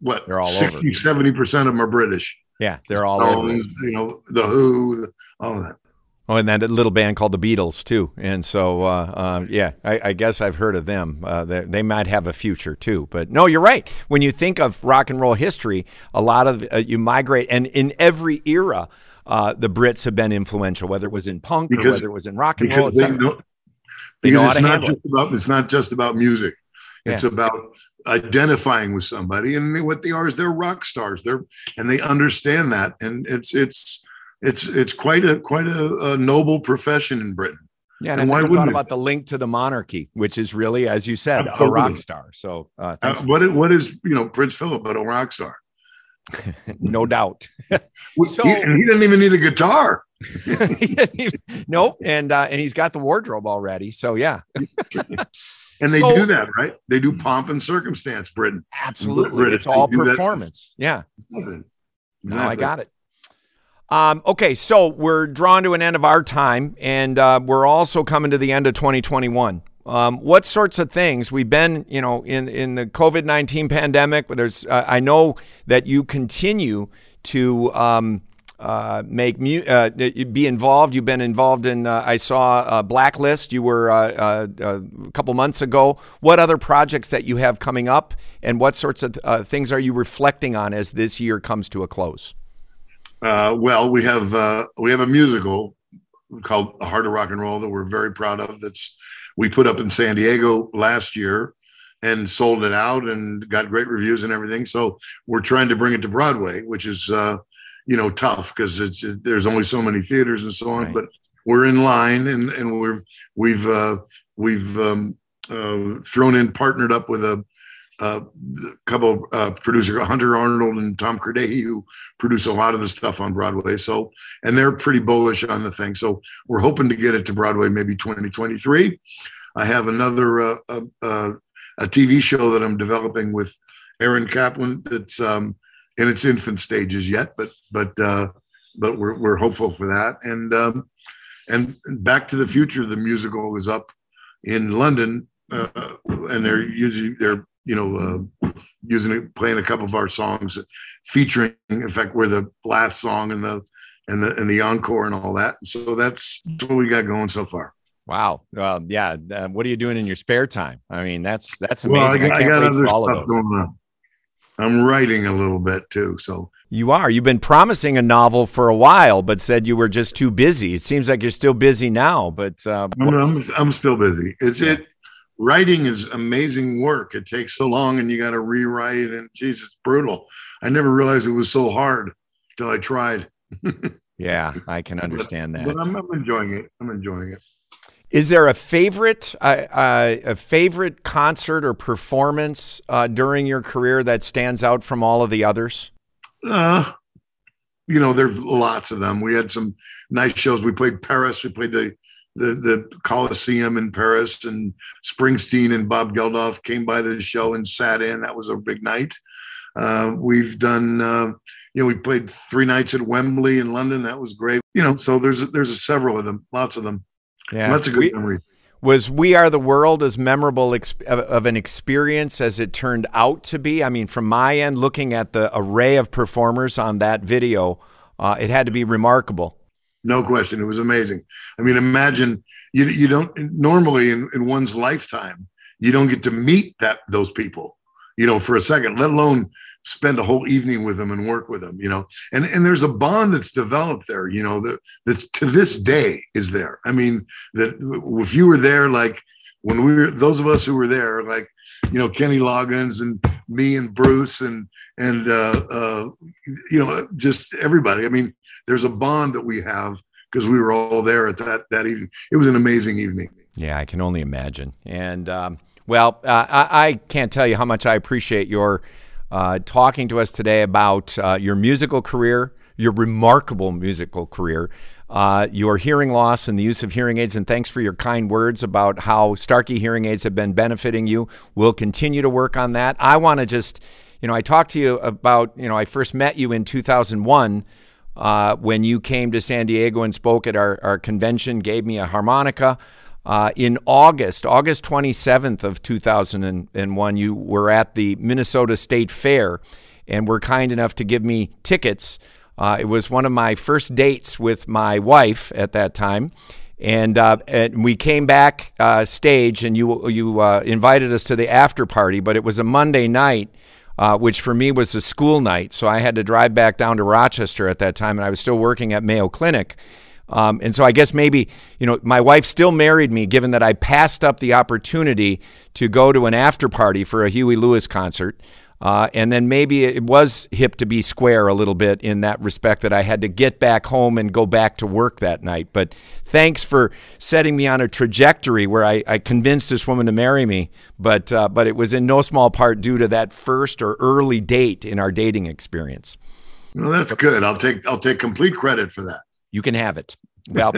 what 0.00 0.26
they're 0.26 0.40
all 0.40 0.46
60, 0.46 0.78
over. 0.78 0.86
70% 0.86 1.40
of 1.60 1.64
them 1.66 1.80
are 1.80 1.86
British. 1.86 2.36
Yeah, 2.58 2.78
they're 2.88 3.04
all 3.04 3.22
over. 3.22 3.52
You 3.52 3.90
know, 3.90 4.22
The 4.28 4.42
Who, 4.42 5.12
all 5.38 5.58
of 5.58 5.64
that. 5.64 5.76
Oh, 6.30 6.36
and 6.36 6.48
that 6.48 6.60
little 6.70 6.92
band 6.92 7.16
called 7.16 7.32
the 7.32 7.40
Beatles 7.40 7.82
too. 7.82 8.12
And 8.16 8.44
so, 8.44 8.84
uh, 8.84 9.12
uh, 9.16 9.46
yeah, 9.48 9.72
I, 9.82 10.00
I, 10.04 10.12
guess 10.12 10.40
I've 10.40 10.54
heard 10.54 10.76
of 10.76 10.86
them. 10.86 11.24
Uh, 11.24 11.44
they, 11.44 11.62
they, 11.62 11.82
might 11.82 12.06
have 12.06 12.28
a 12.28 12.32
future 12.32 12.76
too. 12.76 13.08
But 13.10 13.30
no, 13.30 13.46
you're 13.46 13.60
right. 13.60 13.88
When 14.06 14.22
you 14.22 14.30
think 14.30 14.60
of 14.60 14.84
rock 14.84 15.10
and 15.10 15.20
roll 15.20 15.34
history, 15.34 15.86
a 16.14 16.22
lot 16.22 16.46
of 16.46 16.64
uh, 16.72 16.76
you 16.76 16.98
migrate, 16.98 17.48
and 17.50 17.66
in 17.66 17.92
every 17.98 18.42
era, 18.44 18.88
uh, 19.26 19.54
the 19.54 19.68
Brits 19.68 20.04
have 20.04 20.14
been 20.14 20.30
influential, 20.30 20.86
whether 20.86 21.08
it 21.08 21.12
was 21.12 21.26
in 21.26 21.40
punk 21.40 21.70
because, 21.70 21.84
or 21.84 21.90
whether 21.90 22.06
it 22.06 22.12
was 22.12 22.28
in 22.28 22.36
rock 22.36 22.60
and 22.60 22.70
roll. 22.76 22.92
Know, 22.92 23.40
because 24.22 24.56
it's 24.56 24.60
not 24.60 24.84
just 24.84 25.00
about 25.04 25.34
it's 25.34 25.48
not 25.48 25.68
just 25.68 25.90
about 25.90 26.14
music. 26.14 26.54
It's 27.04 27.22
yeah. 27.22 27.30
about 27.30 27.72
identifying 28.06 28.94
with 28.94 29.04
somebody, 29.04 29.54
and 29.54 29.84
what 29.84 30.02
they 30.02 30.10
are 30.10 30.26
is 30.26 30.36
they're 30.36 30.50
rock 30.50 30.84
stars. 30.84 31.22
They're 31.22 31.44
and 31.76 31.90
they 31.90 32.00
understand 32.00 32.72
that, 32.72 32.94
and 33.00 33.26
it's 33.26 33.54
it's 33.54 34.02
it's 34.42 34.68
it's 34.68 34.92
quite 34.92 35.24
a 35.24 35.38
quite 35.38 35.66
a, 35.66 36.12
a 36.12 36.16
noble 36.16 36.60
profession 36.60 37.20
in 37.20 37.34
Britain. 37.34 37.68
Yeah, 38.02 38.12
and, 38.12 38.22
and 38.22 38.32
I 38.32 38.40
never 38.40 38.54
thought 38.54 38.68
about 38.68 38.88
the 38.88 38.96
link 38.96 39.26
to 39.26 39.38
the 39.38 39.46
monarchy, 39.46 40.08
which 40.14 40.38
is 40.38 40.54
really, 40.54 40.88
as 40.88 41.06
you 41.06 41.16
said, 41.16 41.46
Absolutely. 41.46 41.66
a 41.66 41.70
rock 41.70 41.96
star. 41.98 42.30
So, 42.32 42.70
uh, 42.78 42.96
uh, 43.02 43.16
what 43.22 43.52
what 43.52 43.72
is 43.72 43.94
you 44.04 44.14
know 44.14 44.28
Prince 44.28 44.54
Philip 44.54 44.82
but 44.82 44.96
a 44.96 45.00
rock 45.00 45.32
star? 45.32 45.56
no 46.80 47.04
doubt. 47.04 47.48
so 48.22 48.42
he, 48.42 48.54
he 48.54 48.84
didn't 48.84 49.02
even 49.02 49.20
need 49.20 49.34
a 49.34 49.38
guitar. 49.38 50.04
nope, 51.68 51.98
and 52.02 52.32
uh, 52.32 52.46
and 52.50 52.60
he's 52.60 52.72
got 52.72 52.92
the 52.94 52.98
wardrobe 52.98 53.46
already. 53.46 53.90
So 53.90 54.14
yeah. 54.14 54.40
And 55.80 55.92
they 55.92 56.00
so, 56.00 56.14
do 56.14 56.26
that, 56.26 56.48
right? 56.56 56.76
They 56.88 57.00
do 57.00 57.16
pomp 57.16 57.48
and 57.48 57.62
circumstance, 57.62 58.28
Britain. 58.30 58.64
Absolutely, 58.84 59.36
British, 59.36 59.60
it's 59.62 59.66
all 59.66 59.88
performance. 59.88 60.74
That. 60.78 60.84
Yeah. 60.84 61.02
Exactly. 61.32 61.64
No, 62.22 62.38
I 62.38 62.56
got 62.56 62.80
it. 62.80 62.90
Um, 63.88 64.22
okay, 64.24 64.54
so 64.54 64.88
we're 64.88 65.26
drawn 65.26 65.64
to 65.64 65.74
an 65.74 65.82
end 65.82 65.96
of 65.96 66.04
our 66.04 66.22
time, 66.22 66.76
and 66.80 67.18
uh, 67.18 67.40
we're 67.42 67.66
also 67.66 68.04
coming 68.04 68.30
to 68.30 68.38
the 68.38 68.52
end 68.52 68.66
of 68.66 68.74
2021. 68.74 69.62
Um, 69.86 70.18
what 70.18 70.44
sorts 70.44 70.78
of 70.78 70.92
things 70.92 71.32
we've 71.32 71.50
been, 71.50 71.84
you 71.88 72.00
know, 72.00 72.22
in 72.22 72.48
in 72.48 72.76
the 72.76 72.86
COVID 72.86 73.24
nineteen 73.24 73.68
pandemic? 73.68 74.28
There's, 74.28 74.64
uh, 74.66 74.84
I 74.86 75.00
know 75.00 75.36
that 75.66 75.86
you 75.86 76.04
continue 76.04 76.88
to 77.24 77.74
um, 77.74 78.22
uh, 78.60 79.02
make 79.06 79.40
mu- 79.40 79.62
uh, 79.62 79.88
be 79.88 80.46
involved. 80.46 80.94
You've 80.94 81.04
been 81.04 81.20
involved 81.20 81.64
in. 81.66 81.86
Uh, 81.86 82.02
I 82.04 82.18
saw 82.18 82.82
Blacklist. 82.82 83.52
You 83.52 83.62
were 83.62 83.90
uh, 83.90 84.46
uh, 84.60 84.80
a 85.06 85.10
couple 85.12 85.32
months 85.34 85.62
ago. 85.62 85.98
What 86.20 86.38
other 86.38 86.58
projects 86.58 87.08
that 87.08 87.24
you 87.24 87.38
have 87.38 87.58
coming 87.58 87.88
up, 87.88 88.14
and 88.42 88.60
what 88.60 88.76
sorts 88.76 89.02
of 89.02 89.48
things 89.48 89.72
are 89.72 89.80
you 89.80 89.92
reflecting 89.92 90.56
on 90.56 90.74
as 90.74 90.92
this 90.92 91.20
year 91.20 91.40
comes 91.40 91.68
to 91.70 91.82
a 91.82 91.88
close? 91.88 92.34
well, 93.22 93.90
we 93.90 94.04
have 94.04 94.70
we 94.76 94.90
have 94.90 95.00
a 95.00 95.06
musical 95.06 95.74
called 96.42 96.74
Heart 96.82 97.06
of 97.06 97.12
Rock 97.12 97.30
and 97.30 97.40
Roll 97.40 97.60
that 97.60 97.68
we're 97.68 97.84
very 97.84 98.12
proud 98.12 98.40
of. 98.40 98.60
That's 98.60 98.96
we 99.36 99.48
put 99.48 99.66
up 99.66 99.80
in 99.80 99.88
San 99.88 100.16
Diego 100.16 100.70
last 100.74 101.16
year 101.16 101.54
and 102.02 102.28
sold 102.28 102.64
it 102.64 102.72
out 102.72 103.08
and 103.08 103.46
got 103.48 103.68
great 103.68 103.88
reviews 103.88 104.22
and 104.22 104.32
everything. 104.32 104.64
So 104.64 104.98
we're 105.26 105.40
trying 105.40 105.68
to 105.68 105.76
bring 105.76 105.92
it 105.92 106.02
to 106.02 106.08
Broadway, 106.08 106.62
which 106.62 106.86
is 106.86 107.10
uh, 107.10 107.38
you 107.90 107.96
know 107.96 108.08
tough 108.08 108.54
because 108.54 108.78
it's 108.78 109.02
it, 109.02 109.24
there's 109.24 109.48
only 109.48 109.64
so 109.64 109.82
many 109.82 110.00
theaters 110.00 110.44
and 110.44 110.54
so 110.54 110.70
on. 110.70 110.84
Right. 110.84 110.94
But 110.94 111.04
we're 111.44 111.64
in 111.64 111.82
line 111.82 112.28
and 112.28 112.48
and 112.50 112.80
we've 112.80 113.02
we've 113.34 113.68
uh, 113.68 113.96
we've 114.36 114.78
um, 114.78 115.16
uh, 115.50 116.00
thrown 116.06 116.36
in 116.36 116.52
partnered 116.52 116.92
up 116.92 117.08
with 117.08 117.24
a 117.24 117.44
a 117.98 118.22
couple 118.86 119.26
uh, 119.32 119.50
producer 119.50 119.98
Hunter 120.00 120.36
Arnold 120.36 120.76
and 120.76 120.96
Tom 120.96 121.18
Kirdahy 121.18 121.62
who 121.64 121.84
produce 122.18 122.46
a 122.46 122.52
lot 122.52 122.74
of 122.74 122.80
the 122.80 122.88
stuff 122.88 123.20
on 123.20 123.32
Broadway. 123.32 123.76
So, 123.76 124.12
and 124.44 124.56
they're 124.56 124.72
pretty 124.72 125.00
bullish 125.00 125.42
on 125.42 125.64
the 125.64 125.72
thing. 125.72 125.96
So 125.96 126.22
we're 126.46 126.60
hoping 126.60 126.88
to 126.90 126.96
get 126.96 127.16
it 127.16 127.26
to 127.26 127.32
Broadway 127.32 127.68
maybe 127.68 127.96
2023. 127.96 129.00
I 129.56 129.64
have 129.64 129.88
another 129.88 130.40
uh, 130.40 130.56
uh, 130.68 130.80
uh 131.02 131.32
a 131.78 131.86
TV 131.86 132.22
show 132.22 132.50
that 132.50 132.62
I'm 132.62 132.76
developing 132.76 133.32
with 133.32 133.56
Aaron 134.00 134.26
Kaplan. 134.26 134.82
That's 134.84 135.18
um, 135.18 135.56
in 136.00 136.08
its 136.08 136.24
infant 136.24 136.60
stages 136.60 137.08
yet, 137.08 137.34
but 137.36 137.50
but 137.70 137.98
uh, 138.00 138.28
but 138.78 138.98
we're 138.98 139.18
we're 139.18 139.36
hopeful 139.36 139.70
for 139.70 139.86
that. 139.88 140.16
And 140.22 140.52
um, 140.52 140.90
and 141.48 141.76
Back 141.86 142.28
to 142.28 142.36
the 142.36 142.46
Future, 142.46 142.86
the 142.86 142.96
musical 142.96 143.56
is 143.56 143.68
up 143.68 143.92
in 144.44 144.78
London, 144.78 145.28
uh, 145.52 145.68
and 146.06 146.44
they're 146.44 146.62
using 146.62 147.16
they're 147.20 147.44
you 147.64 147.74
know, 147.76 148.28
uh, 148.42 148.52
using 148.86 149.12
it, 149.12 149.34
playing 149.34 149.58
a 149.58 149.62
couple 149.62 149.84
of 149.84 149.94
our 149.94 150.08
songs, 150.08 150.58
featuring, 151.04 151.54
in 151.68 151.88
fact, 151.88 152.14
we're 152.14 152.28
the 152.28 152.50
last 152.64 153.00
song 153.00 153.32
and 153.32 153.44
the 153.44 153.62
and 154.08 154.22
the 154.22 154.34
and 154.36 154.50
the 154.50 154.60
encore 154.60 155.06
and 155.06 155.14
all 155.14 155.34
that. 155.34 155.56
So 155.64 155.94
that's 155.94 156.42
what 156.60 156.76
we 156.76 156.88
got 156.88 157.06
going 157.06 157.28
so 157.28 157.44
far. 157.44 157.72
Wow. 158.06 158.42
Well, 158.52 158.82
yeah. 158.88 159.16
Uh, 159.32 159.48
what 159.48 159.64
are 159.66 159.68
you 159.68 159.76
doing 159.76 159.96
in 159.96 160.06
your 160.06 160.16
spare 160.16 160.46
time? 160.46 160.80
I 160.90 161.04
mean, 161.04 161.22
that's 161.22 161.56
that's 161.58 161.84
amazing. 161.84 162.22
Well, 162.22 162.32
I, 162.32 162.36
I, 162.36 162.42
can't 162.42 162.54
I 162.54 162.70
wait 162.70 162.74
for 162.74 162.88
all 162.88 163.08
of 163.08 163.28
those. 163.28 163.68
I'm 164.62 164.84
writing 164.84 165.26
a 165.26 165.34
little 165.34 165.58
bit 165.58 165.88
too. 165.90 166.16
So 166.18 166.50
you 166.68 166.90
are. 166.90 167.10
You've 167.10 167.24
been 167.24 167.40
promising 167.40 167.98
a 167.98 168.02
novel 168.02 168.46
for 168.46 168.68
a 168.68 168.76
while, 168.76 169.22
but 169.22 169.40
said 169.40 169.66
you 169.66 169.76
were 169.76 169.88
just 169.88 170.14
too 170.14 170.30
busy. 170.30 170.74
It 170.74 170.82
seems 170.82 171.08
like 171.08 171.22
you're 171.22 171.30
still 171.30 171.54
busy 171.54 171.90
now, 171.90 172.30
but 172.30 172.64
uh, 172.66 172.88
I'm, 173.00 173.08
I'm, 173.08 173.42
I'm, 173.56 173.72
still 173.72 173.96
busy. 173.96 174.36
It's 174.40 174.60
yeah. 174.60 174.72
it 174.72 174.86
writing 175.40 175.86
is 175.86 176.06
amazing 176.06 176.80
work. 176.80 177.14
It 177.14 177.26
takes 177.26 177.56
so 177.56 177.66
long 177.66 177.98
and 177.98 178.10
you 178.10 178.18
got 178.18 178.32
to 178.32 178.40
rewrite 178.40 179.10
and 179.10 179.28
Jesus, 179.34 179.64
it's 179.64 179.76
brutal. 179.82 180.26
I 180.62 180.68
never 180.68 180.94
realized 180.94 181.26
it 181.26 181.32
was 181.32 181.50
so 181.50 181.70
hard 181.70 182.12
until 182.52 182.72
I 182.72 182.78
tried. 182.78 183.28
yeah, 184.18 184.54
I 184.68 184.82
can 184.82 185.00
understand 185.00 185.54
but, 185.54 185.64
that. 185.64 185.74
But 185.74 185.86
I'm, 185.86 185.96
I'm, 185.96 186.12
enjoying 186.12 186.54
it. 186.54 186.70
I'm 186.80 186.90
enjoying 186.90 187.32
it. 187.32 187.42
Is 188.10 188.28
there 188.28 188.48
a 188.48 188.54
favorite 188.54 189.34
uh, 189.40 189.66
uh, 189.70 190.16
a 190.24 190.36
favorite 190.36 191.04
concert 191.04 191.64
or 191.64 191.74
performance 191.74 192.80
uh, 192.88 193.06
during 193.06 193.46
your 193.46 193.62
career 193.62 194.02
that 194.02 194.22
stands 194.22 194.64
out 194.64 194.82
from 194.82 195.02
all 195.02 195.22
of 195.22 195.30
the 195.30 195.44
others? 195.44 195.92
Uh, 196.46 196.92
you 197.86 198.00
know, 198.00 198.12
there's 198.12 198.42
lots 198.42 198.90
of 198.90 198.98
them. 198.98 199.20
We 199.20 199.34
had 199.34 199.50
some 199.50 199.76
nice 200.10 200.36
shows. 200.36 200.62
We 200.62 200.72
played 200.72 201.02
Paris. 201.02 201.44
We 201.44 201.50
played 201.50 201.70
the 201.70 201.94
the 202.34 202.54
the 202.54 202.90
Coliseum 203.04 203.76
in 203.76 203.92
Paris, 203.92 204.44
and 204.44 204.74
Springsteen 205.04 205.72
and 205.72 205.88
Bob 205.88 206.12
Geldof 206.12 206.62
came 206.64 206.84
by 206.84 207.02
the 207.02 207.20
show 207.20 207.54
and 207.54 207.66
sat 207.66 208.02
in. 208.02 208.22
That 208.22 208.36
was 208.36 208.48
a 208.48 208.56
big 208.56 208.82
night. 208.82 209.14
Uh, 209.76 210.14
we've 210.16 210.58
done, 210.58 211.00
uh, 211.00 211.26
you 211.74 211.82
know, 211.82 211.86
we 211.86 211.94
played 211.94 212.28
three 212.28 212.64
nights 212.64 212.92
at 212.92 213.02
Wembley 213.02 213.60
in 213.60 213.72
London. 213.72 214.02
That 214.02 214.20
was 214.20 214.32
great. 214.32 214.60
You 214.74 214.82
know, 214.82 214.96
so 214.96 215.20
there's 215.20 215.48
there's 215.52 215.84
several 215.84 216.18
of 216.18 216.24
them, 216.24 216.44
lots 216.52 216.76
of 216.76 216.82
them. 216.82 217.04
Yeah, 217.52 217.70
that's 217.70 217.86
a 217.86 217.90
good 217.90 217.98
we, 217.98 218.12
memory. 218.12 218.40
Was 218.82 219.10
We 219.10 219.34
Are 219.34 219.50
the 219.50 219.58
World 219.58 220.02
as 220.02 220.16
memorable 220.16 220.70
exp- 220.70 221.02
of 221.02 221.44
an 221.44 221.56
experience 221.56 222.40
as 222.40 222.58
it 222.58 222.72
turned 222.72 223.06
out 223.12 223.42
to 223.44 223.58
be? 223.58 223.84
I 223.84 223.90
mean, 223.90 224.06
from 224.06 224.24
my 224.24 224.58
end, 224.58 224.78
looking 224.78 225.12
at 225.12 225.32
the 225.34 225.50
array 225.56 225.96
of 225.96 226.10
performers 226.10 226.78
on 226.78 226.98
that 226.98 227.22
video, 227.22 227.78
uh, 228.18 228.36
it 228.40 228.48
had 228.48 228.66
to 228.66 228.72
be 228.72 228.84
remarkable. 228.84 229.58
No 230.02 230.22
question. 230.22 230.60
It 230.60 230.64
was 230.64 230.78
amazing. 230.78 231.24
I 231.58 231.62
mean, 231.62 231.76
imagine 231.76 232.42
you 232.72 232.86
you 232.86 233.06
don't 233.06 233.30
normally 233.36 234.10
in, 234.10 234.30
in 234.32 234.46
one's 234.46 234.74
lifetime, 234.74 235.48
you 235.78 235.92
don't 235.92 236.08
get 236.08 236.22
to 236.22 236.30
meet 236.30 236.76
that 236.80 237.00
those 237.08 237.30
people, 237.30 237.76
you 238.16 238.26
know, 238.26 238.38
for 238.38 238.56
a 238.56 238.62
second, 238.62 238.98
let 238.98 239.10
alone 239.10 239.50
spend 239.84 240.18
a 240.18 240.24
whole 240.24 240.48
evening 240.48 240.84
with 240.84 240.96
them 240.96 241.10
and 241.10 241.26
work 241.26 241.48
with 241.48 241.60
them, 241.60 241.78
you 241.80 241.88
know. 241.88 242.06
And 242.32 242.44
and 242.44 242.64
there's 242.64 242.82
a 242.82 242.88
bond 242.88 243.34
that's 243.34 243.52
developed 243.52 244.06
there, 244.06 244.28
you 244.28 244.42
know, 244.42 244.60
that 244.60 244.78
that 245.06 245.18
to 245.34 245.46
this 245.46 245.78
day 245.80 246.22
is 246.34 246.50
there. 246.50 246.80
I 246.84 246.92
mean, 246.92 247.26
that 247.54 247.76
if 248.20 248.34
you 248.34 248.46
were 248.46 248.58
there 248.58 248.88
like 248.88 249.22
when 249.62 249.84
we 249.84 249.94
were 249.94 250.10
those 250.10 250.40
of 250.40 250.46
us 250.46 250.64
who 250.64 250.74
were 250.74 250.88
there, 250.88 251.22
like 251.22 251.48
you 251.92 251.98
know 251.98 252.08
Kenny 252.08 252.38
Loggins 252.38 253.00
and 253.00 253.22
me 253.48 253.76
and 253.76 253.94
Bruce 253.94 254.40
and 254.40 254.68
and 254.98 255.28
uh, 255.28 255.64
uh, 255.70 256.08
you 256.70 256.78
know 256.78 257.08
just 257.16 257.54
everybody. 257.54 258.04
I 258.04 258.08
mean, 258.08 258.34
there's 258.66 258.84
a 258.84 258.88
bond 258.88 259.34
that 259.34 259.44
we 259.44 259.62
have 259.62 259.98
because 260.30 260.48
we 260.48 260.58
were 260.58 260.72
all 260.72 261.02
there 261.02 261.26
at 261.26 261.36
that 261.38 261.62
that 261.70 261.86
evening. 261.86 262.10
It 262.30 262.36
was 262.36 262.46
an 262.46 262.56
amazing 262.56 262.98
evening. 262.98 263.30
Yeah, 263.56 263.78
I 263.78 263.84
can 263.84 264.00
only 264.00 264.20
imagine. 264.20 264.74
And 264.86 265.28
um, 265.28 265.58
well, 265.86 266.20
uh, 266.24 266.46
I, 266.48 266.86
I, 266.86 266.92
can't 267.08 267.32
tell 267.32 267.48
you 267.48 267.56
how 267.56 267.64
much 267.64 267.84
I 267.84 267.96
appreciate 267.96 268.46
your 268.46 268.80
uh, 269.30 269.58
talking 269.64 270.08
to 270.08 270.20
us 270.20 270.32
today 270.32 270.62
about 270.62 271.18
uh, 271.18 271.38
your 271.40 271.54
musical 271.54 272.02
career, 272.02 272.52
your 272.76 272.92
remarkable 272.92 273.72
musical 273.72 274.26
career, 274.26 274.70
uh, 275.10 275.48
your 275.52 275.76
hearing 275.76 276.10
loss 276.12 276.48
and 276.48 276.58
the 276.58 276.62
use 276.62 276.82
of 276.82 276.92
hearing 276.92 277.18
aids. 277.18 277.36
And 277.36 277.46
thanks 277.46 277.68
for 277.68 277.80
your 277.80 277.94
kind 277.94 278.30
words 278.30 278.62
about 278.62 279.00
how 279.00 279.34
Starkey 279.34 279.78
hearing 279.78 280.04
aids 280.04 280.22
have 280.22 280.34
been 280.34 280.52
benefiting 280.52 281.06
you. 281.06 281.28
We'll 281.54 281.72
continue 281.72 282.22
to 282.22 282.30
work 282.30 282.56
on 282.56 282.72
that. 282.72 282.96
I 282.98 283.16
want 283.16 283.40
to 283.40 283.46
just, 283.46 283.80
you 284.20 284.28
know, 284.28 284.34
I 284.34 284.40
talked 284.40 284.70
to 284.70 284.80
you 284.80 284.98
about, 284.98 285.52
you 285.56 285.68
know, 285.68 285.76
I 285.76 285.84
first 285.84 286.14
met 286.14 286.36
you 286.36 286.52
in 286.52 286.64
2001. 286.64 287.64
Uh, 288.16 288.56
when 288.56 288.84
you 288.84 289.00
came 289.00 289.30
to 289.32 289.40
San 289.40 289.66
Diego 289.66 290.02
and 290.02 290.14
spoke 290.14 290.46
at 290.46 290.56
our, 290.56 290.78
our 290.82 290.98
convention, 290.98 291.60
gave 291.60 291.86
me 291.86 291.98
a 291.98 292.06
harmonica. 292.06 292.76
Uh, 293.24 293.50
in 293.54 293.78
August, 293.84 294.46
August 294.46 294.84
27th 294.84 295.62
of 295.62 295.82
2001, 295.82 297.16
you 297.16 297.34
were 297.34 297.70
at 297.70 297.94
the 297.94 298.16
Minnesota 298.16 298.76
State 298.76 299.10
Fair 299.10 299.60
and 300.08 300.26
were 300.26 300.40
kind 300.40 300.72
enough 300.72 300.94
to 300.96 301.04
give 301.04 301.22
me 301.22 301.50
tickets 301.62 302.18
uh, 302.60 302.76
it 302.78 302.84
was 302.84 303.08
one 303.08 303.24
of 303.24 303.32
my 303.32 303.54
first 303.54 303.94
dates 303.94 304.38
with 304.38 304.68
my 304.68 304.98
wife 304.98 305.50
at 305.54 305.72
that 305.72 305.94
time. 305.94 306.30
And, 306.78 307.16
uh, 307.16 307.38
and 307.48 307.82
we 307.82 307.96
came 307.96 308.26
back 308.26 308.74
uh, 308.78 309.04
stage, 309.06 309.64
and 309.64 309.76
you 309.76 310.08
you 310.08 310.40
uh, 310.40 310.62
invited 310.64 311.12
us 311.12 311.24
to 311.24 311.36
the 311.36 311.48
after 311.48 311.84
party. 311.84 312.20
But 312.20 312.36
it 312.36 312.44
was 312.44 312.58
a 312.58 312.64
Monday 312.64 313.06
night, 313.06 313.50
uh, 313.98 314.16
which 314.16 314.40
for 314.40 314.54
me 314.54 314.72
was 314.72 314.94
a 314.94 315.00
school 315.00 315.40
night, 315.40 315.74
so 315.74 315.88
I 315.88 315.98
had 315.98 316.14
to 316.14 316.24
drive 316.24 316.54
back 316.54 316.78
down 316.78 316.96
to 316.96 317.02
Rochester 317.02 317.68
at 317.68 317.78
that 317.80 317.96
time, 317.96 318.18
and 318.18 318.24
I 318.24 318.30
was 318.30 318.40
still 318.40 318.56
working 318.56 318.94
at 318.94 319.02
Mayo 319.02 319.28
Clinic. 319.28 319.76
Um, 320.30 320.60
and 320.62 320.74
so 320.74 320.84
I 320.84 320.92
guess 320.92 321.12
maybe, 321.12 321.48
you 321.78 321.86
know, 321.86 321.98
my 322.02 322.20
wife 322.20 322.44
still 322.44 322.72
married 322.72 323.10
me 323.10 323.26
given 323.26 323.50
that 323.50 323.62
I 323.62 323.72
passed 323.72 324.24
up 324.24 324.40
the 324.40 324.54
opportunity 324.54 325.40
to 325.74 325.88
go 325.88 326.12
to 326.12 326.26
an 326.26 326.34
after 326.34 326.68
party 326.68 327.04
for 327.04 327.24
a 327.24 327.30
Huey 327.30 327.56
Lewis 327.56 327.86
concert. 327.86 328.40
Uh, 328.82 329.10
and 329.12 329.30
then 329.30 329.46
maybe 329.46 329.84
it 329.84 330.02
was 330.02 330.48
hip 330.52 330.74
to 330.76 330.86
be 330.86 331.02
square 331.02 331.48
a 331.48 331.52
little 331.52 331.74
bit 331.74 332.00
in 332.00 332.22
that 332.22 332.40
respect 332.40 332.80
that 332.80 332.94
I 332.94 333.02
had 333.02 333.20
to 333.20 333.28
get 333.28 333.58
back 333.58 333.84
home 333.86 334.16
and 334.16 334.32
go 334.32 334.46
back 334.46 334.78
to 334.78 334.86
work 334.86 335.20
that 335.20 335.42
night. 335.42 335.68
But 335.74 335.94
thanks 336.24 336.64
for 336.64 336.90
setting 337.18 337.56
me 337.56 337.66
on 337.66 337.82
a 337.82 337.88
trajectory 337.88 338.66
where 338.66 338.84
I, 338.84 339.04
I 339.06 339.18
convinced 339.18 339.68
this 339.68 339.86
woman 339.86 340.06
to 340.06 340.12
marry 340.12 340.46
me. 340.46 340.70
But 340.98 341.30
uh, 341.30 341.50
but 341.50 341.66
it 341.66 341.76
was 341.76 341.92
in 341.92 342.06
no 342.06 342.22
small 342.22 342.50
part 342.50 342.80
due 342.80 342.96
to 342.96 343.08
that 343.08 343.34
first 343.34 343.82
or 343.82 343.98
early 344.00 344.40
date 344.40 344.86
in 344.86 344.98
our 344.98 345.12
dating 345.12 345.44
experience. 345.44 346.16
Well, 346.74 346.90
that's 346.90 347.12
good. 347.12 347.44
I'll 347.44 347.58
take 347.58 347.86
I'll 347.86 347.98
take 347.98 348.18
complete 348.18 348.54
credit 348.54 348.92
for 348.92 349.02
that. 349.02 349.20
You 349.50 349.62
can 349.62 349.74
have 349.74 349.98
it. 349.98 350.16
Well. 350.50 350.72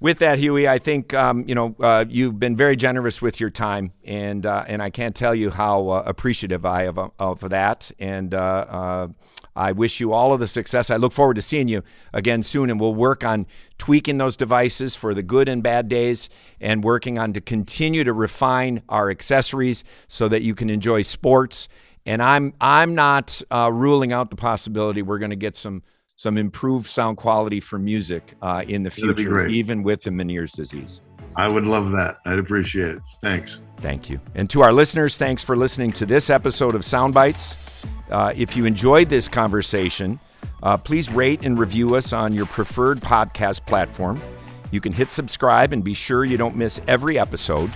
with 0.00 0.18
that, 0.18 0.38
Huey, 0.38 0.68
I 0.68 0.78
think 0.78 1.14
um, 1.14 1.44
you 1.46 1.54
know 1.54 1.74
uh, 1.80 2.04
you've 2.08 2.38
been 2.38 2.56
very 2.56 2.76
generous 2.76 3.22
with 3.22 3.40
your 3.40 3.50
time, 3.50 3.92
and 4.04 4.44
uh, 4.44 4.64
and 4.66 4.82
I 4.82 4.90
can't 4.90 5.14
tell 5.14 5.34
you 5.34 5.50
how 5.50 5.88
uh, 5.88 6.02
appreciative 6.06 6.64
I 6.64 6.84
am 6.84 6.98
of, 6.98 7.12
of 7.18 7.50
that. 7.50 7.90
And 7.98 8.34
uh, 8.34 8.38
uh, 8.38 9.08
I 9.54 9.72
wish 9.72 10.00
you 10.00 10.12
all 10.12 10.34
of 10.34 10.40
the 10.40 10.48
success. 10.48 10.90
I 10.90 10.96
look 10.96 11.12
forward 11.12 11.34
to 11.34 11.42
seeing 11.42 11.68
you 11.68 11.82
again 12.12 12.42
soon, 12.42 12.68
and 12.68 12.78
we'll 12.78 12.94
work 12.94 13.24
on 13.24 13.46
tweaking 13.78 14.18
those 14.18 14.36
devices 14.36 14.96
for 14.96 15.14
the 15.14 15.22
good 15.22 15.48
and 15.48 15.62
bad 15.62 15.88
days, 15.88 16.28
and 16.60 16.84
working 16.84 17.18
on 17.18 17.32
to 17.32 17.40
continue 17.40 18.04
to 18.04 18.12
refine 18.12 18.82
our 18.88 19.10
accessories 19.10 19.82
so 20.08 20.28
that 20.28 20.42
you 20.42 20.54
can 20.54 20.68
enjoy 20.68 21.02
sports. 21.02 21.68
And 22.04 22.22
I'm 22.22 22.52
I'm 22.60 22.94
not 22.94 23.40
uh, 23.50 23.70
ruling 23.72 24.12
out 24.12 24.30
the 24.30 24.36
possibility 24.36 25.00
we're 25.00 25.18
going 25.18 25.30
to 25.30 25.36
get 25.36 25.56
some 25.56 25.82
some 26.16 26.38
improved 26.38 26.86
sound 26.86 27.18
quality 27.18 27.60
for 27.60 27.78
music 27.78 28.34
uh, 28.42 28.64
in 28.66 28.82
the 28.82 28.90
future, 28.90 29.46
even 29.46 29.82
with 29.82 30.02
the 30.02 30.10
Meniere's 30.10 30.52
disease. 30.52 31.02
I 31.36 31.52
would 31.52 31.64
love 31.64 31.92
that. 31.92 32.18
I'd 32.24 32.38
appreciate 32.38 32.96
it. 32.96 33.02
Thanks. 33.20 33.60
Thank 33.76 34.08
you. 34.08 34.18
And 34.34 34.48
to 34.50 34.62
our 34.62 34.72
listeners, 34.72 35.18
thanks 35.18 35.44
for 35.44 35.54
listening 35.54 35.90
to 35.92 36.06
this 36.06 36.30
episode 36.30 36.74
of 36.74 36.80
Soundbites. 36.80 37.56
Uh, 38.10 38.32
if 38.34 38.56
you 38.56 38.64
enjoyed 38.64 39.10
this 39.10 39.28
conversation, 39.28 40.18
uh, 40.62 40.78
please 40.78 41.12
rate 41.12 41.42
and 41.42 41.58
review 41.58 41.94
us 41.94 42.14
on 42.14 42.32
your 42.32 42.46
preferred 42.46 43.00
podcast 43.00 43.66
platform. 43.66 44.20
You 44.70 44.80
can 44.80 44.92
hit 44.92 45.10
subscribe 45.10 45.74
and 45.74 45.84
be 45.84 45.92
sure 45.92 46.24
you 46.24 46.38
don't 46.38 46.56
miss 46.56 46.80
every 46.88 47.18
episode. 47.18 47.70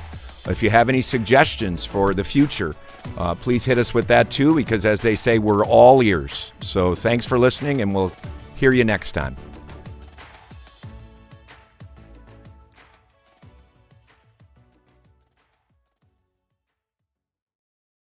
If 0.47 0.63
you 0.63 0.71
have 0.71 0.89
any 0.89 1.03
suggestions 1.03 1.85
for 1.85 2.15
the 2.15 2.25
future, 2.25 2.75
uh, 3.17 3.35
please 3.35 3.65
hit 3.65 3.79
us 3.79 3.93
with 3.95 4.07
that 4.09 4.31
too, 4.31 4.55
because 4.55 4.85
as 4.87 5.03
they 5.03 5.15
say, 5.15 5.39
we're 5.39 5.65
all 5.65 6.03
ears. 6.03 6.53
So 6.61 6.95
thanks 6.95 7.27
for 7.27 7.39
listening, 7.39 7.81
and 7.83 7.95
we'll 7.95 8.13
hear 8.55 8.73
you 8.73 8.85
next 8.85 9.13
time. 9.13 9.37